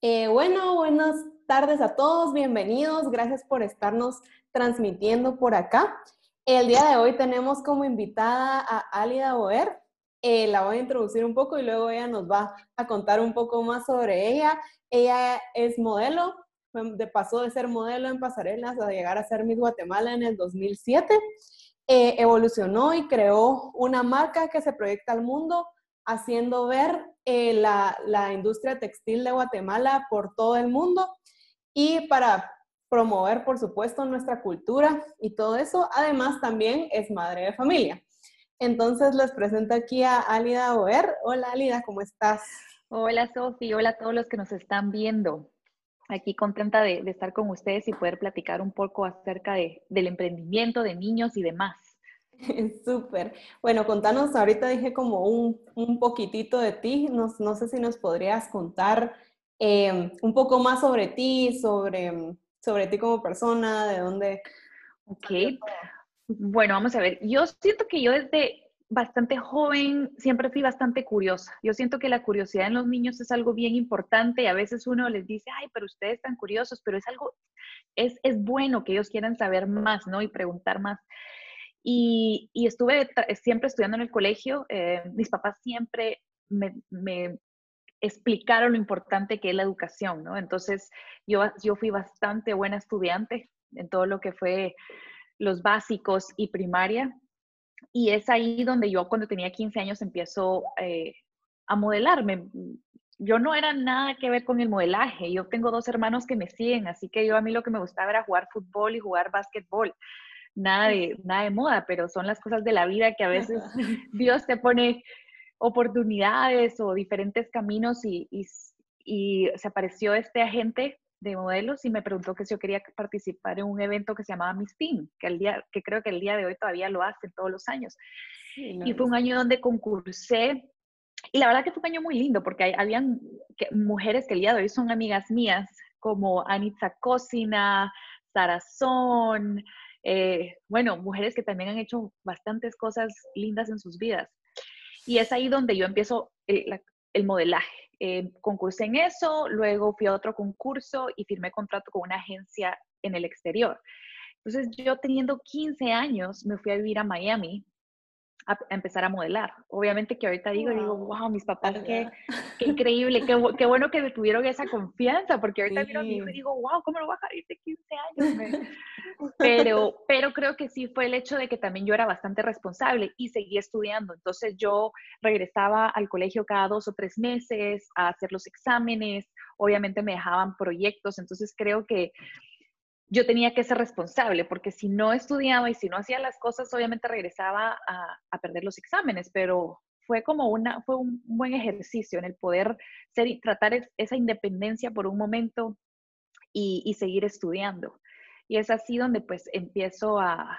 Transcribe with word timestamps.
Eh, 0.00 0.28
bueno, 0.28 0.76
buenas 0.76 1.16
tardes 1.48 1.80
a 1.80 1.96
todos, 1.96 2.32
bienvenidos, 2.32 3.10
gracias 3.10 3.42
por 3.42 3.64
estarnos 3.64 4.20
transmitiendo 4.52 5.40
por 5.40 5.56
acá. 5.56 6.00
El 6.46 6.68
día 6.68 6.84
de 6.84 6.96
hoy 6.98 7.16
tenemos 7.16 7.64
como 7.64 7.84
invitada 7.84 8.60
a 8.60 8.78
Alida 8.92 9.34
Boer. 9.34 9.76
Eh, 10.22 10.46
la 10.46 10.64
voy 10.64 10.76
a 10.76 10.80
introducir 10.82 11.24
un 11.24 11.34
poco 11.34 11.58
y 11.58 11.64
luego 11.64 11.90
ella 11.90 12.06
nos 12.06 12.30
va 12.30 12.54
a 12.76 12.86
contar 12.86 13.18
un 13.18 13.34
poco 13.34 13.60
más 13.64 13.86
sobre 13.86 14.28
ella. 14.28 14.60
Ella 14.88 15.40
es 15.52 15.80
modelo, 15.80 16.32
de 16.72 17.08
pasó 17.08 17.40
de 17.40 17.50
ser 17.50 17.66
modelo 17.66 18.08
en 18.08 18.20
pasarelas 18.20 18.80
a 18.80 18.90
llegar 18.92 19.18
a 19.18 19.26
ser 19.26 19.42
Miss 19.42 19.58
Guatemala 19.58 20.14
en 20.14 20.22
el 20.22 20.36
2007. 20.36 21.12
Eh, 21.88 22.14
evolucionó 22.18 22.94
y 22.94 23.08
creó 23.08 23.72
una 23.74 24.04
marca 24.04 24.46
que 24.48 24.60
se 24.60 24.72
proyecta 24.72 25.10
al 25.10 25.22
mundo 25.22 25.66
haciendo 26.08 26.66
ver 26.66 27.04
eh, 27.26 27.52
la, 27.52 28.32
industria 28.32 28.80
textil 28.80 29.22
de 29.22 29.30
Guatemala 29.30 30.06
por 30.08 30.34
todo 30.34 30.56
el 30.56 30.68
mundo 30.68 31.06
y 31.74 32.08
para 32.08 32.50
promover, 32.88 33.44
por 33.44 33.58
supuesto, 33.58 34.06
nuestra 34.06 34.40
cultura 34.40 35.04
y 35.20 35.36
todo 35.36 35.56
eso. 35.56 35.88
Además, 35.94 36.40
también 36.40 36.88
es 36.90 37.10
madre 37.10 37.42
de 37.42 37.52
familia. 37.52 38.02
Entonces, 38.58 39.14
les 39.14 39.30
presento 39.32 39.74
aquí 39.74 40.02
a 40.02 40.18
Alida 40.18 40.74
Oer. 40.74 41.14
Hola, 41.22 41.52
Alida, 41.52 41.82
¿cómo 41.82 42.00
estás? 42.00 42.42
Hola, 42.88 43.30
Sofi. 43.34 43.74
Hola 43.74 43.90
a 43.90 43.98
todos 43.98 44.14
los 44.14 44.26
que 44.28 44.38
nos 44.38 44.50
están 44.50 44.90
viendo. 44.90 45.50
Aquí 46.08 46.34
contenta 46.34 46.80
de, 46.80 47.02
estar 47.06 47.34
con 47.34 47.50
ustedes 47.50 47.86
y 47.86 47.92
poder 47.92 48.18
platicar 48.18 48.62
un 48.62 48.72
poco 48.72 49.04
acerca 49.04 49.52
del 49.54 50.06
emprendimiento 50.06 50.82
de 50.82 50.94
niños 50.94 51.36
y 51.36 51.42
demás. 51.42 51.87
Súper. 52.84 53.34
Bueno, 53.60 53.86
contanos, 53.86 54.34
ahorita 54.34 54.68
dije 54.68 54.92
como 54.92 55.26
un, 55.26 55.60
un 55.74 55.98
poquitito 55.98 56.58
de 56.58 56.72
ti, 56.72 57.08
no, 57.10 57.34
no, 57.38 57.54
sé 57.54 57.68
si 57.68 57.80
nos 57.80 57.96
podrías 57.96 58.48
contar 58.48 59.14
em, 59.58 60.10
un 60.22 60.34
poco 60.34 60.58
más 60.58 60.80
sobre 60.80 61.08
ti, 61.08 61.58
sobre, 61.60 62.36
sobre 62.60 62.86
ti 62.86 62.98
como 62.98 63.22
persona, 63.22 63.86
de 63.86 63.98
dónde... 63.98 64.42
Ok. 65.06 65.58
Bueno, 66.28 66.74
vamos 66.74 66.94
a 66.94 67.00
ver. 67.00 67.18
Yo 67.22 67.46
siento 67.46 67.86
que 67.88 68.02
yo 68.02 68.12
desde 68.12 68.68
bastante 68.90 69.36
joven 69.36 70.10
siempre 70.18 70.50
fui 70.50 70.62
bastante 70.62 71.04
curiosa. 71.04 71.52
Yo 71.62 71.74
siento 71.74 71.98
que 71.98 72.08
la 72.08 72.22
curiosidad 72.22 72.66
en 72.66 72.74
los 72.74 72.86
niños 72.86 73.20
es 73.20 73.30
algo 73.30 73.54
bien 73.54 73.74
importante 73.74 74.42
y 74.42 74.46
a 74.46 74.54
veces 74.54 74.86
uno 74.86 75.08
les 75.08 75.26
dice, 75.26 75.50
ay, 75.58 75.68
pero 75.72 75.86
ustedes 75.86 76.14
están 76.14 76.36
curiosos, 76.36 76.80
pero 76.84 76.98
es 76.98 77.06
algo, 77.08 77.34
es, 77.96 78.18
es 78.22 78.42
bueno 78.42 78.84
que 78.84 78.92
ellos 78.92 79.10
quieran 79.10 79.36
saber 79.36 79.66
más, 79.66 80.06
¿no? 80.06 80.22
Y 80.22 80.28
preguntar 80.28 80.80
más. 80.80 81.00
Y, 81.90 82.50
estuve 82.52 83.08
siempre 83.42 83.68
estudiando 83.68 83.96
en 83.96 84.02
el 84.02 84.10
colegio. 84.10 84.66
Eh, 84.68 85.02
mis 85.14 85.30
papás 85.30 85.56
siempre 85.62 86.20
me, 86.50 87.38
explicaron 88.02 88.72
lo 88.72 88.76
importante 88.76 89.40
que 89.40 89.48
es 89.48 89.54
la 89.54 89.62
educación, 89.62 90.22
¿no? 90.22 90.36
Entonces, 90.36 90.90
yo, 91.26 91.50
yo 91.62 91.76
fui 91.76 91.88
bastante 91.88 92.52
buena 92.52 92.76
estudiante 92.76 93.48
en 93.74 93.88
todo 93.88 94.04
lo 94.04 94.20
que 94.20 94.32
fue 94.32 94.76
los 95.38 95.62
básicos 95.62 96.26
y 96.36 96.48
primaria. 96.48 97.18
Y 97.94 98.10
es 98.10 98.28
ahí 98.28 98.64
donde 98.64 98.90
yo 98.90 99.08
cuando 99.08 99.26
tenía 99.26 99.50
15 99.50 99.80
años 99.80 100.02
empiezo 100.02 100.64
eh, 100.76 101.14
a 101.66 101.74
modelarme. 101.74 102.50
Yo 103.16 103.38
no 103.38 103.54
era 103.54 103.72
nada 103.72 104.14
que 104.16 104.28
ver 104.28 104.44
con 104.44 104.60
el 104.60 104.68
modelaje. 104.68 105.32
Yo 105.32 105.46
tengo 105.46 105.70
dos 105.70 105.88
hermanos 105.88 106.26
que 106.26 106.36
me 106.36 106.50
siguen, 106.50 106.86
así 106.86 107.08
que 107.08 107.26
yo 107.26 107.34
a 107.34 107.40
mí 107.40 107.50
lo 107.50 107.62
que 107.62 107.70
me 107.70 107.80
gustaba 107.80 108.10
era 108.10 108.24
jugar 108.24 108.46
fútbol 108.52 108.94
y 108.94 109.00
jugar 109.00 109.30
básquetbol 109.30 109.94
nada 110.58 110.88
de, 110.88 111.16
nada 111.24 111.44
de 111.44 111.50
moda, 111.50 111.84
pero 111.86 112.08
son 112.08 112.26
las 112.26 112.40
cosas 112.40 112.64
de 112.64 112.72
la 112.72 112.86
vida 112.86 113.14
que 113.14 113.24
a 113.24 113.28
veces 113.28 113.62
Dios 114.12 114.46
te 114.46 114.56
pone 114.56 115.04
oportunidades 115.58 116.78
o 116.80 116.94
diferentes 116.94 117.48
caminos 117.50 118.04
y, 118.04 118.28
y, 118.30 119.48
se 119.56 119.68
apareció 119.68 120.14
este 120.14 120.42
agente 120.42 120.98
de 121.20 121.34
modelos 121.34 121.84
y 121.84 121.90
me 121.90 122.02
preguntó 122.02 122.34
que 122.34 122.44
si 122.44 122.54
yo 122.54 122.58
quería 122.58 122.82
participar 122.94 123.58
en 123.58 123.64
un 123.64 123.80
evento 123.80 124.14
que 124.14 124.22
se 124.22 124.32
llamaba 124.32 124.52
Miss 124.52 124.76
Teen, 124.76 125.10
que, 125.18 125.28
el 125.28 125.38
día, 125.38 125.64
que 125.72 125.82
creo 125.82 126.02
que 126.02 126.10
el 126.10 126.20
día 126.20 126.36
de 126.36 126.44
hoy 126.44 126.56
todavía 126.60 126.90
lo 126.90 127.02
hacen 127.02 127.32
todos 127.34 127.50
los 127.50 127.68
años. 127.68 127.96
y 128.56 128.92
fue 128.92 129.06
un 129.06 129.14
año 129.14 129.36
donde 129.36 129.60
concursé 129.60 130.62
y 131.32 131.38
la 131.38 131.46
verdad 131.46 131.64
que 131.64 131.72
fue 131.72 131.80
un 131.80 131.86
año 131.86 132.02
muy 132.02 132.18
lindo 132.18 132.42
porque 132.42 132.64
hay, 132.64 132.74
habían 132.76 133.20
mujeres 133.72 134.26
que 134.26 134.34
el 134.34 134.40
día 134.40 134.54
de 134.54 134.62
hoy 134.62 134.68
son 134.68 134.90
amigas 134.90 135.30
mías, 135.30 135.68
como 135.98 136.46
Anitza 136.46 136.94
Cocina, 137.00 137.92
Sarazón, 138.32 139.64
eh, 140.02 140.56
bueno, 140.68 140.96
mujeres 140.96 141.34
que 141.34 141.42
también 141.42 141.70
han 141.70 141.78
hecho 141.78 142.12
bastantes 142.24 142.76
cosas 142.76 143.12
lindas 143.34 143.68
en 143.68 143.78
sus 143.78 143.98
vidas. 143.98 144.28
Y 145.06 145.18
es 145.18 145.32
ahí 145.32 145.48
donde 145.48 145.76
yo 145.76 145.86
empiezo 145.86 146.32
el, 146.46 146.80
modelaje. 147.24 147.66
Eh, 148.00 148.30
concursé 148.40 148.84
en 148.84 148.96
eso, 148.96 149.48
luego 149.48 149.94
fui 149.96 150.06
a 150.06 150.14
otro 150.14 150.34
concurso 150.34 151.08
y 151.16 151.24
firmé 151.24 151.50
contrato 151.50 151.90
con 151.90 152.02
una 152.02 152.16
agencia 152.16 152.78
en 153.02 153.14
el 153.14 153.24
exterior. 153.24 153.80
Entonces 154.44 154.70
yo 154.76 154.96
teniendo 154.98 155.40
15 155.44 155.92
años 155.92 156.46
me 156.46 156.58
fui 156.58 156.72
a 156.72 156.76
vivir 156.76 156.98
a 156.98 157.04
Miami 157.04 157.64
a, 158.48 158.58
empezar 158.70 159.04
a 159.04 159.08
modelar. 159.08 159.52
Obviamente 159.68 160.18
que 160.18 160.26
ahorita 160.26 160.50
digo, 160.50 160.70
digo, 160.70 160.96
wow, 160.96 161.28
mis 161.30 161.44
papás, 161.44 161.74
qué, 161.84 162.08
qué, 162.58 162.64
increíble, 162.64 163.24
qué, 163.26 163.40
qué, 163.56 163.66
bueno 163.66 163.90
que 163.90 164.10
tuvieron 164.10 164.46
esa 164.46 164.66
confianza, 164.66 165.40
porque 165.40 165.62
ahorita 165.62 165.84
miro 165.84 166.00
a 166.00 166.02
mi 166.02 166.16
hijo 166.16 166.28
y 166.28 166.32
digo, 166.32 166.54
wow, 166.54 166.82
¿cómo 166.82 166.98
lo 166.98 167.06
voy 167.06 167.16
a 167.16 167.28
dejar 167.28 167.46
de 167.48 167.56
15 167.56 167.82
años? 167.94 168.60
Pero, 169.36 169.96
pero 170.06 170.32
creo 170.32 170.54
que 170.54 170.68
sí 170.68 170.86
fue 170.86 171.06
el 171.06 171.14
hecho 171.14 171.36
de 171.36 171.48
que 171.48 171.56
también 171.56 171.84
yo 171.84 171.92
era 171.92 172.06
bastante 172.06 172.40
responsable 172.40 173.14
y 173.16 173.30
seguí 173.30 173.58
estudiando. 173.58 174.14
Entonces 174.14 174.54
yo 174.56 174.92
regresaba 175.22 175.88
al 175.88 176.08
colegio 176.08 176.44
cada 176.44 176.68
dos 176.68 176.86
o 176.86 176.92
tres 176.92 177.18
meses 177.18 177.88
a 177.96 178.08
hacer 178.08 178.30
los 178.30 178.46
exámenes, 178.46 179.28
obviamente 179.56 180.02
me 180.02 180.12
dejaban 180.12 180.56
proyectos, 180.56 181.18
entonces 181.18 181.52
creo 181.56 181.84
que 181.84 182.12
yo 183.10 183.26
tenía 183.26 183.54
que 183.54 183.64
ser 183.64 183.78
responsable, 183.78 184.44
porque 184.44 184.70
si 184.70 184.88
no 184.88 185.12
estudiaba 185.12 185.70
y 185.70 185.74
si 185.74 185.88
no 185.88 185.96
hacía 185.96 186.18
las 186.18 186.38
cosas, 186.38 186.72
obviamente 186.74 187.08
regresaba 187.08 187.78
a, 187.86 188.38
perder 188.38 188.64
los 188.64 188.78
exámenes, 188.78 189.30
pero 189.32 189.80
fue 190.06 190.22
como 190.22 190.48
una, 190.48 190.82
fue 190.82 190.96
un 190.96 191.22
buen 191.24 191.54
ejercicio 191.54 192.18
en 192.18 192.26
el 192.26 192.34
poder 192.34 192.76
ser 193.14 193.26
y 193.26 193.40
tratar 193.40 193.88
esa 193.96 194.16
independencia 194.16 194.90
por 194.90 195.06
un 195.06 195.16
momento 195.16 195.76
y, 196.52 196.94
seguir 196.98 197.24
estudiando. 197.24 198.00
Y 198.46 198.56
es 198.58 198.70
así 198.70 198.98
donde 198.98 199.20
pues 199.20 199.48
empiezo 199.52 200.18
a, 200.18 200.58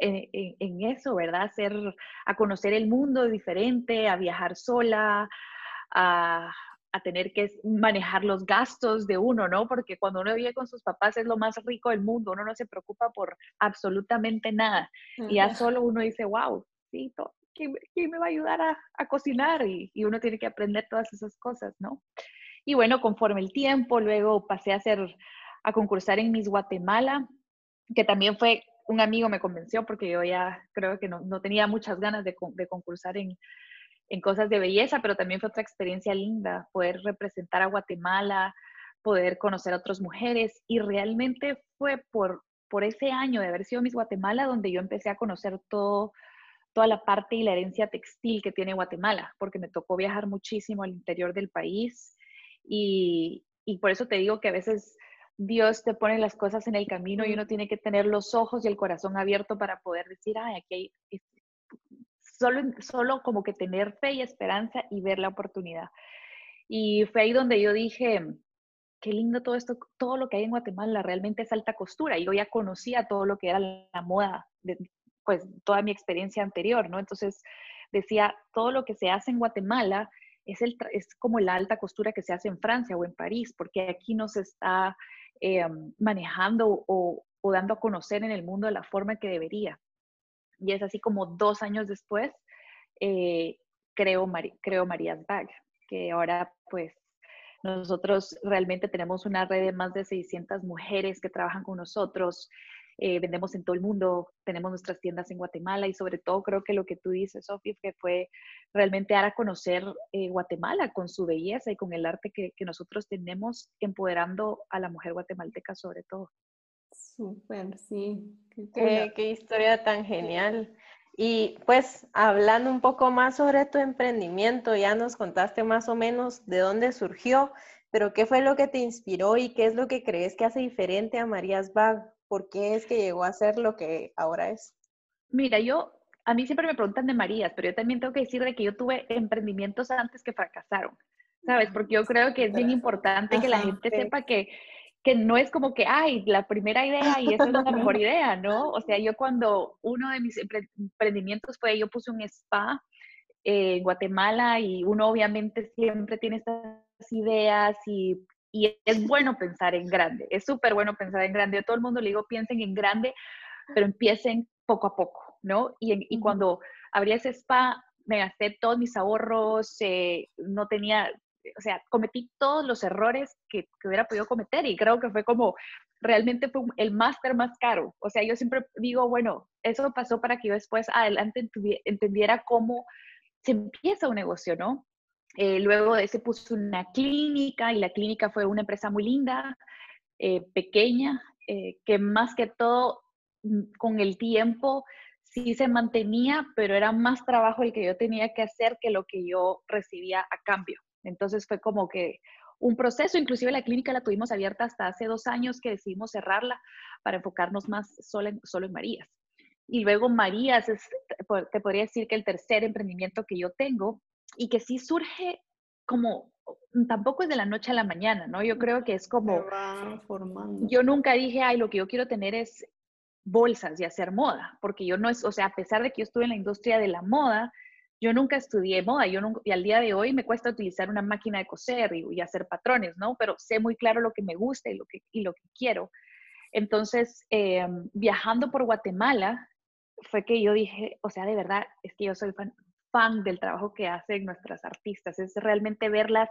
en, 0.00 0.56
en, 0.58 0.82
eso, 0.82 1.14
¿verdad? 1.14 1.50
A, 1.56 2.30
a 2.30 2.36
conocer 2.36 2.72
el 2.72 2.88
mundo 2.88 3.26
diferente, 3.26 4.08
a 4.08 4.16
viajar 4.16 4.56
sola, 4.56 5.28
a, 5.94 6.52
a 6.96 7.00
tener 7.00 7.32
que 7.32 7.50
manejar 7.62 8.24
los 8.24 8.44
gastos 8.46 9.06
de 9.06 9.18
uno, 9.18 9.48
¿no? 9.48 9.68
Porque 9.68 9.98
cuando 9.98 10.20
uno 10.20 10.34
vive 10.34 10.54
con 10.54 10.66
sus 10.66 10.82
papás 10.82 11.16
es 11.16 11.26
lo 11.26 11.36
más 11.36 11.56
rico 11.64 11.90
del 11.90 12.00
mundo, 12.00 12.32
uno 12.32 12.44
no 12.44 12.54
se 12.54 12.66
preocupa 12.66 13.10
por 13.10 13.36
absolutamente 13.58 14.52
nada. 14.52 14.90
Y 15.28 15.36
ya 15.36 15.54
solo 15.54 15.82
uno 15.82 16.00
dice, 16.00 16.24
wow, 16.24 16.64
sí, 16.90 17.12
¿quién, 17.54 18.10
me 18.10 18.18
va 18.18 18.26
a 18.26 18.30
ayudar 18.30 18.60
a, 18.60 19.06
cocinar? 19.08 19.66
Y, 19.66 19.90
y, 19.94 20.04
uno 20.04 20.20
tiene 20.20 20.38
que 20.38 20.46
aprender 20.46 20.86
todas 20.88 21.12
esas 21.12 21.36
cosas, 21.38 21.74
¿no? 21.78 22.02
Y 22.64 22.74
bueno, 22.74 23.00
conforme 23.00 23.40
el 23.40 23.52
tiempo, 23.52 24.00
luego 24.00 24.46
pasé 24.46 24.72
a 24.72 24.76
hacer, 24.76 24.98
a 25.62 25.72
concursar 25.72 26.18
en 26.18 26.32
Miss 26.32 26.48
Guatemala, 26.48 27.28
que 27.94 28.04
también 28.04 28.36
fue, 28.38 28.64
un 28.88 29.00
amigo 29.00 29.28
me 29.28 29.40
convenció 29.40 29.84
porque 29.84 30.08
yo 30.08 30.22
ya 30.22 30.62
creo 30.72 30.98
que 30.98 31.08
no, 31.08 31.20
no 31.20 31.40
tenía 31.40 31.66
muchas 31.66 31.98
ganas 31.98 32.24
de, 32.24 32.36
de 32.54 32.68
concursar 32.68 33.16
en, 33.16 33.36
en 34.08 34.20
cosas 34.20 34.48
de 34.48 34.58
belleza, 34.58 35.00
pero 35.00 35.16
también 35.16 35.40
fue 35.40 35.48
otra 35.48 35.62
experiencia 35.62 36.14
linda, 36.14 36.68
poder 36.72 37.00
representar 37.04 37.62
a 37.62 37.66
Guatemala, 37.66 38.54
poder 39.02 39.38
conocer 39.38 39.72
a 39.72 39.78
otras 39.78 40.00
mujeres 40.00 40.62
y 40.66 40.78
realmente 40.78 41.58
fue 41.78 42.02
por, 42.10 42.42
por 42.68 42.84
ese 42.84 43.10
año 43.10 43.40
de 43.40 43.48
haber 43.48 43.64
sido 43.64 43.82
Miss 43.82 43.94
Guatemala 43.94 44.46
donde 44.46 44.70
yo 44.72 44.80
empecé 44.80 45.10
a 45.10 45.16
conocer 45.16 45.60
todo, 45.68 46.12
toda 46.72 46.86
la 46.86 47.04
parte 47.04 47.36
y 47.36 47.42
la 47.42 47.52
herencia 47.52 47.88
textil 47.88 48.42
que 48.42 48.52
tiene 48.52 48.74
Guatemala, 48.74 49.34
porque 49.38 49.58
me 49.58 49.68
tocó 49.68 49.96
viajar 49.96 50.26
muchísimo 50.26 50.82
al 50.82 50.90
interior 50.90 51.32
del 51.34 51.50
país 51.50 52.16
y, 52.64 53.44
y 53.64 53.78
por 53.78 53.90
eso 53.90 54.06
te 54.06 54.16
digo 54.16 54.40
que 54.40 54.48
a 54.48 54.52
veces 54.52 54.96
Dios 55.38 55.84
te 55.84 55.94
pone 55.94 56.18
las 56.18 56.34
cosas 56.34 56.66
en 56.66 56.76
el 56.76 56.86
camino 56.86 57.24
y 57.26 57.34
uno 57.34 57.46
tiene 57.46 57.68
que 57.68 57.76
tener 57.76 58.06
los 58.06 58.34
ojos 58.34 58.64
y 58.64 58.68
el 58.68 58.76
corazón 58.76 59.16
abierto 59.16 59.58
para 59.58 59.80
poder 59.80 60.06
decir, 60.06 60.36
ay, 60.38 60.56
aquí 60.56 60.92
hay 61.12 61.20
solo, 62.38 62.62
solo 62.80 63.22
como 63.22 63.42
que 63.42 63.52
tener 63.52 63.96
fe 64.00 64.12
y 64.12 64.22
esperanza 64.22 64.84
y 64.90 65.00
ver 65.00 65.18
la 65.18 65.28
oportunidad. 65.28 65.88
Y 66.68 67.04
fue 67.06 67.22
ahí 67.22 67.32
donde 67.32 67.60
yo 67.60 67.72
dije, 67.72 68.26
qué 69.00 69.12
lindo 69.12 69.42
todo 69.42 69.54
esto, 69.54 69.78
todo 69.98 70.16
lo 70.16 70.28
que 70.28 70.38
hay 70.38 70.44
en 70.44 70.50
Guatemala, 70.50 71.02
realmente 71.02 71.42
es 71.42 71.52
alta 71.52 71.74
costura. 71.74 72.18
Yo 72.18 72.32
ya 72.32 72.46
conocía 72.46 73.06
todo 73.06 73.24
lo 73.24 73.38
que 73.38 73.48
era 73.48 73.60
la 73.60 74.02
moda, 74.02 74.48
pues 75.24 75.46
toda 75.64 75.82
mi 75.82 75.90
experiencia 75.90 76.42
anterior, 76.42 76.88
¿no? 76.88 76.98
Entonces 76.98 77.42
decía, 77.92 78.34
todo 78.52 78.70
lo 78.72 78.84
que 78.84 78.94
se 78.94 79.10
hace 79.10 79.30
en 79.30 79.38
Guatemala 79.38 80.10
es, 80.44 80.62
el, 80.62 80.76
es 80.92 81.14
como 81.18 81.40
la 81.40 81.54
alta 81.54 81.76
costura 81.76 82.12
que 82.12 82.22
se 82.22 82.32
hace 82.32 82.48
en 82.48 82.58
Francia 82.58 82.96
o 82.96 83.04
en 83.04 83.14
París, 83.14 83.54
porque 83.56 83.88
aquí 83.88 84.14
no 84.14 84.28
se 84.28 84.40
está 84.40 84.96
eh, 85.40 85.66
manejando 85.98 86.84
o, 86.86 87.24
o 87.40 87.52
dando 87.52 87.74
a 87.74 87.80
conocer 87.80 88.24
en 88.24 88.30
el 88.30 88.42
mundo 88.44 88.66
de 88.66 88.72
la 88.72 88.82
forma 88.82 89.16
que 89.16 89.28
debería. 89.28 89.78
Y 90.58 90.72
es 90.72 90.82
así 90.82 91.00
como 91.00 91.26
dos 91.26 91.62
años 91.62 91.86
después 91.86 92.32
eh, 93.00 93.56
creo, 93.94 94.30
creo 94.62 94.86
María's 94.86 95.24
Bag, 95.26 95.48
que 95.88 96.10
ahora 96.10 96.52
pues 96.70 96.94
Nosotros 97.62 98.38
realmente 98.44 98.88
tenemos 98.88 99.26
una 99.26 99.46
red 99.46 99.66
de 99.66 99.72
más 99.72 99.92
de 99.94 100.04
600 100.04 100.62
mujeres 100.64 101.20
que 101.20 101.30
trabajan 101.30 101.64
con 101.64 101.78
nosotros. 101.78 102.48
Eh, 102.98 103.20
vendemos 103.20 103.54
en 103.54 103.64
todo 103.64 103.74
el 103.74 103.82
mundo, 103.82 104.28
tenemos 104.44 104.70
nuestras 104.70 105.00
tiendas 105.00 105.30
en 105.30 105.38
Guatemala 105.38 105.86
y 105.86 105.94
sobre 105.94 106.18
todo 106.18 106.42
creo 106.42 106.62
que 106.64 106.72
lo 106.74 106.86
que 106.86 106.96
tú 106.96 107.10
dices, 107.10 107.46
Sofía, 107.46 107.74
que 107.82 107.92
fue 107.94 108.30
realmente 108.72 109.14
dar 109.14 109.26
a 109.26 109.34
conocer 109.34 109.84
eh, 110.12 110.28
Guatemala 110.30 110.92
con 110.92 111.08
su 111.08 111.26
belleza 111.26 111.70
y 111.70 111.76
con 111.76 111.92
el 111.92 112.06
arte 112.06 112.30
que, 112.32 112.52
que, 112.56 112.64
nosotros 112.64 113.06
tenemos, 113.08 113.70
empoderando 113.80 114.62
a 114.70 114.80
la 114.80 114.88
mujer 114.88 115.12
guatemalteca 115.12 115.74
sobre 115.74 116.04
todo. 116.04 116.30
Súper, 117.16 117.78
sí. 117.78 118.36
Qué, 118.74 119.12
qué, 119.14 119.30
historia 119.30 119.84
tan 119.84 120.04
genial. 120.04 120.74
Y 121.16 121.56
pues 121.64 122.06
hablando 122.12 122.70
un 122.70 122.80
poco 122.80 123.10
más 123.10 123.36
sobre 123.36 123.64
tu 123.64 123.78
emprendimiento, 123.78 124.76
ya 124.76 124.94
nos 124.94 125.16
contaste 125.16 125.62
más 125.62 125.88
o 125.88 125.94
menos 125.94 126.46
de 126.46 126.58
dónde 126.58 126.92
surgió, 126.92 127.52
pero 127.90 128.12
¿qué 128.12 128.26
fue 128.26 128.42
lo 128.42 128.56
que 128.56 128.68
te 128.68 128.78
inspiró 128.78 129.36
y 129.38 129.50
qué 129.50 129.66
es 129.66 129.74
lo 129.74 129.88
que 129.88 130.02
crees 130.02 130.36
que 130.36 130.44
hace 130.44 130.60
diferente 130.60 131.18
a 131.18 131.26
Marías 131.26 131.72
Bag? 131.72 132.12
¿Por 132.28 132.50
qué 132.50 132.74
es 132.74 132.84
que 132.84 132.98
llegó 132.98 133.24
a 133.24 133.32
ser 133.32 133.58
lo 133.58 133.76
que 133.76 134.12
ahora 134.16 134.50
es? 134.50 134.74
Mira, 135.30 135.58
yo, 135.58 135.92
a 136.24 136.34
mí 136.34 136.44
siempre 136.44 136.66
me 136.66 136.74
preguntan 136.74 137.06
de 137.06 137.14
Marías, 137.14 137.52
pero 137.56 137.68
yo 137.68 137.74
también 137.74 138.00
tengo 138.00 138.12
que 138.12 138.20
decir 138.20 138.42
de 138.44 138.54
que 138.54 138.64
yo 138.64 138.76
tuve 138.76 139.06
emprendimientos 139.08 139.90
antes 139.90 140.22
que 140.22 140.34
fracasaron, 140.34 140.96
¿sabes? 141.46 141.70
Porque 141.72 141.94
yo 141.94 142.04
creo 142.04 142.34
que 142.34 142.44
es 142.44 142.54
bien 142.54 142.70
importante 142.70 143.40
que 143.40 143.48
la 143.48 143.60
gente 143.60 143.88
sepa 143.90 144.22
que, 144.22 144.48
que 145.06 145.14
no 145.14 145.36
es 145.36 145.52
como 145.52 145.72
que, 145.72 145.86
ay, 145.86 146.24
la 146.26 146.48
primera 146.48 146.84
idea 146.84 147.20
y 147.20 147.32
esa 147.32 147.44
es 147.44 147.52
la 147.52 147.62
mejor 147.62 147.96
idea, 148.00 148.34
¿no? 148.34 148.70
O 148.70 148.80
sea, 148.80 148.98
yo 148.98 149.14
cuando 149.14 149.78
uno 149.82 150.10
de 150.10 150.20
mis 150.20 150.36
emprendimientos 150.36 151.56
fue, 151.60 151.78
yo 151.78 151.86
puse 151.86 152.10
un 152.10 152.22
spa 152.22 152.82
en 153.44 153.84
Guatemala 153.84 154.58
y 154.58 154.82
uno 154.82 155.08
obviamente 155.08 155.70
siempre 155.76 156.18
tiene 156.18 156.38
estas 156.38 157.12
ideas 157.12 157.76
y 157.86 158.26
y 158.56 158.74
es 158.84 159.06
bueno 159.06 159.36
pensar 159.36 159.74
en 159.74 159.86
grande, 159.86 160.26
es 160.30 160.44
súper 160.44 160.72
bueno 160.72 160.94
pensar 160.94 161.22
en 161.22 161.32
grande. 161.32 161.58
Yo 161.58 161.60
a 161.60 161.64
todo 161.64 161.76
el 161.76 161.82
mundo 161.82 162.00
le 162.00 162.08
digo, 162.08 162.26
piensen 162.26 162.60
en 162.60 162.74
grande, 162.74 163.14
pero 163.74 163.86
empiecen 163.86 164.48
poco 164.64 164.86
a 164.86 164.96
poco, 164.96 165.38
¿no? 165.42 165.76
Y, 165.78 166.06
y 166.08 166.20
cuando 166.20 166.60
abrí 166.92 167.12
ese 167.12 167.30
spa, 167.30 167.82
me 168.06 168.18
gasté 168.18 168.56
todos 168.60 168.78
mis 168.78 168.96
ahorros, 168.96 169.76
eh, 169.80 170.28
no 170.38 170.68
tenía, 170.68 171.10
o 171.56 171.60
sea, 171.60 171.82
cometí 171.90 172.30
todos 172.38 172.64
los 172.64 172.82
errores 172.82 173.36
que, 173.48 173.64
que, 173.80 173.88
hubiera 173.88 174.06
podido 174.06 174.26
cometer 174.26 174.66
y 174.66 174.76
creo 174.76 175.00
que 175.00 175.10
fue 175.10 175.24
como, 175.24 175.54
realmente 176.00 176.48
fue 176.48 176.62
el 176.76 176.92
máster 176.92 177.34
más 177.34 177.56
caro. 177.58 177.94
O 177.98 178.10
sea, 178.10 178.22
yo 178.22 178.36
siempre 178.36 178.66
digo, 178.76 179.08
bueno, 179.08 179.48
eso 179.62 179.92
pasó 179.92 180.20
para 180.20 180.38
que 180.38 180.48
yo 180.48 180.54
después 180.54 180.86
adelante 180.92 181.48
entendiera 181.84 182.42
cómo 182.44 182.84
se 183.44 183.52
empieza 183.52 184.08
un 184.08 184.16
negocio, 184.16 184.56
¿no? 184.56 184.86
Eh, 185.36 185.60
luego 185.60 185.94
de 185.94 186.04
ese 186.04 186.18
puso 186.18 186.54
una 186.54 186.86
clínica 186.92 187.72
y 187.72 187.78
la 187.78 187.90
clínica 187.90 188.30
fue 188.30 188.46
una 188.46 188.62
empresa 188.62 188.90
muy 188.90 189.04
linda, 189.04 189.56
eh, 190.18 190.42
pequeña, 190.54 191.22
eh, 191.46 191.76
que 191.84 191.98
más 191.98 192.34
que 192.34 192.46
todo 192.46 193.00
mm, 193.42 193.72
con 193.78 194.00
el 194.00 194.16
tiempo 194.16 194.84
sí 195.22 195.54
se 195.54 195.68
mantenía, 195.68 196.46
pero 196.56 196.74
era 196.74 196.92
más 196.92 197.24
trabajo 197.26 197.62
el 197.62 197.72
que 197.72 197.84
yo 197.84 197.96
tenía 197.96 198.32
que 198.32 198.42
hacer 198.42 198.78
que 198.80 198.90
lo 198.90 199.04
que 199.04 199.28
yo 199.28 199.62
recibía 199.68 200.20
a 200.20 200.38
cambio. 200.44 200.80
Entonces 201.06 201.46
fue 201.46 201.60
como 201.60 201.88
que 201.88 202.20
un 202.58 202.76
proceso, 202.76 203.18
inclusive 203.18 203.52
la 203.52 203.62
clínica 203.62 203.92
la 203.92 204.02
tuvimos 204.02 204.32
abierta 204.32 204.64
hasta 204.64 204.86
hace 204.86 205.06
dos 205.06 205.26
años 205.26 205.60
que 205.60 205.70
decidimos 205.70 206.10
cerrarla 206.12 206.60
para 207.02 207.18
enfocarnos 207.18 207.68
más 207.68 207.94
solo 208.00 208.30
en, 208.30 208.40
solo 208.44 208.66
en 208.66 208.72
Marías. 208.72 209.08
Y 209.68 209.82
luego 209.82 210.08
Marías 210.08 210.68
es, 210.68 210.88
te 211.52 211.60
podría 211.60 211.82
decir 211.82 212.06
que 212.06 212.14
el 212.14 212.24
tercer 212.24 212.64
emprendimiento 212.64 213.24
que 213.26 213.38
yo 213.38 213.50
tengo 213.50 214.00
y 214.36 214.48
que 214.48 214.60
sí 214.60 214.78
surge 214.78 215.40
como, 215.84 216.32
tampoco 216.88 217.22
es 217.22 217.28
de 217.28 217.36
la 217.36 217.46
noche 217.46 217.70
a 217.70 217.74
la 217.74 217.84
mañana, 217.84 218.26
¿no? 218.26 218.42
Yo 218.42 218.58
creo 218.58 218.84
que 218.84 218.94
es 218.94 219.08
como, 219.08 219.44
yo 220.68 220.82
nunca 220.82 221.12
dije, 221.12 221.42
ay, 221.42 221.56
lo 221.56 221.70
que 221.70 221.78
yo 221.78 221.88
quiero 221.88 222.06
tener 222.06 222.34
es 222.34 222.66
bolsas 223.24 223.80
y 223.80 223.84
hacer 223.84 224.12
moda, 224.12 224.58
porque 224.60 224.86
yo 224.86 224.96
no 224.98 225.08
es, 225.08 225.24
o 225.24 225.32
sea, 225.32 225.46
a 225.46 225.54
pesar 225.54 225.82
de 225.82 225.90
que 225.90 226.02
yo 226.02 226.04
estuve 226.04 226.24
en 226.24 226.30
la 226.30 226.36
industria 226.36 226.78
de 226.78 226.88
la 226.88 227.02
moda, 227.02 227.52
yo 228.00 228.12
nunca 228.12 228.36
estudié 228.36 228.82
moda, 228.82 229.06
yo 229.06 229.20
nunca, 229.20 229.40
y 229.44 229.52
al 229.52 229.62
día 229.62 229.80
de 229.80 229.94
hoy 229.94 230.12
me 230.12 230.24
cuesta 230.24 230.50
utilizar 230.50 230.90
una 230.90 231.02
máquina 231.02 231.38
de 231.38 231.46
coser 231.46 231.94
y, 231.94 232.20
hacer 232.20 232.46
patrones, 232.46 232.96
¿no? 232.96 233.16
Pero 233.18 233.34
sé 233.38 233.58
muy 233.58 233.76
claro 233.76 234.00
lo 234.00 234.12
que 234.12 234.22
me 234.22 234.34
gusta 234.34 234.70
y 234.70 234.74
lo 234.74 234.84
que, 234.86 235.00
y 235.12 235.22
lo 235.22 235.32
que 235.32 235.48
quiero. 235.56 235.90
Entonces, 236.52 237.24
em, 237.30 237.88
viajando 237.94 238.50
por 238.50 238.64
Guatemala, 238.64 239.48
fue 240.10 240.24
que 240.24 240.42
yo 240.42 240.52
dije, 240.52 240.98
o 241.00 241.10
sea, 241.10 241.24
de 241.24 241.34
verdad, 241.34 241.64
es 241.82 241.94
que 241.94 242.04
yo 242.04 242.14
soy 242.14 242.32
fan, 242.92 243.24
del 243.24 243.38
trabajo 243.40 243.74
que 243.74 243.88
hacen 243.88 244.24
nuestras 244.24 244.64
artistas, 244.64 245.18
es 245.18 245.34
realmente 245.36 245.90
verlas, 245.90 246.30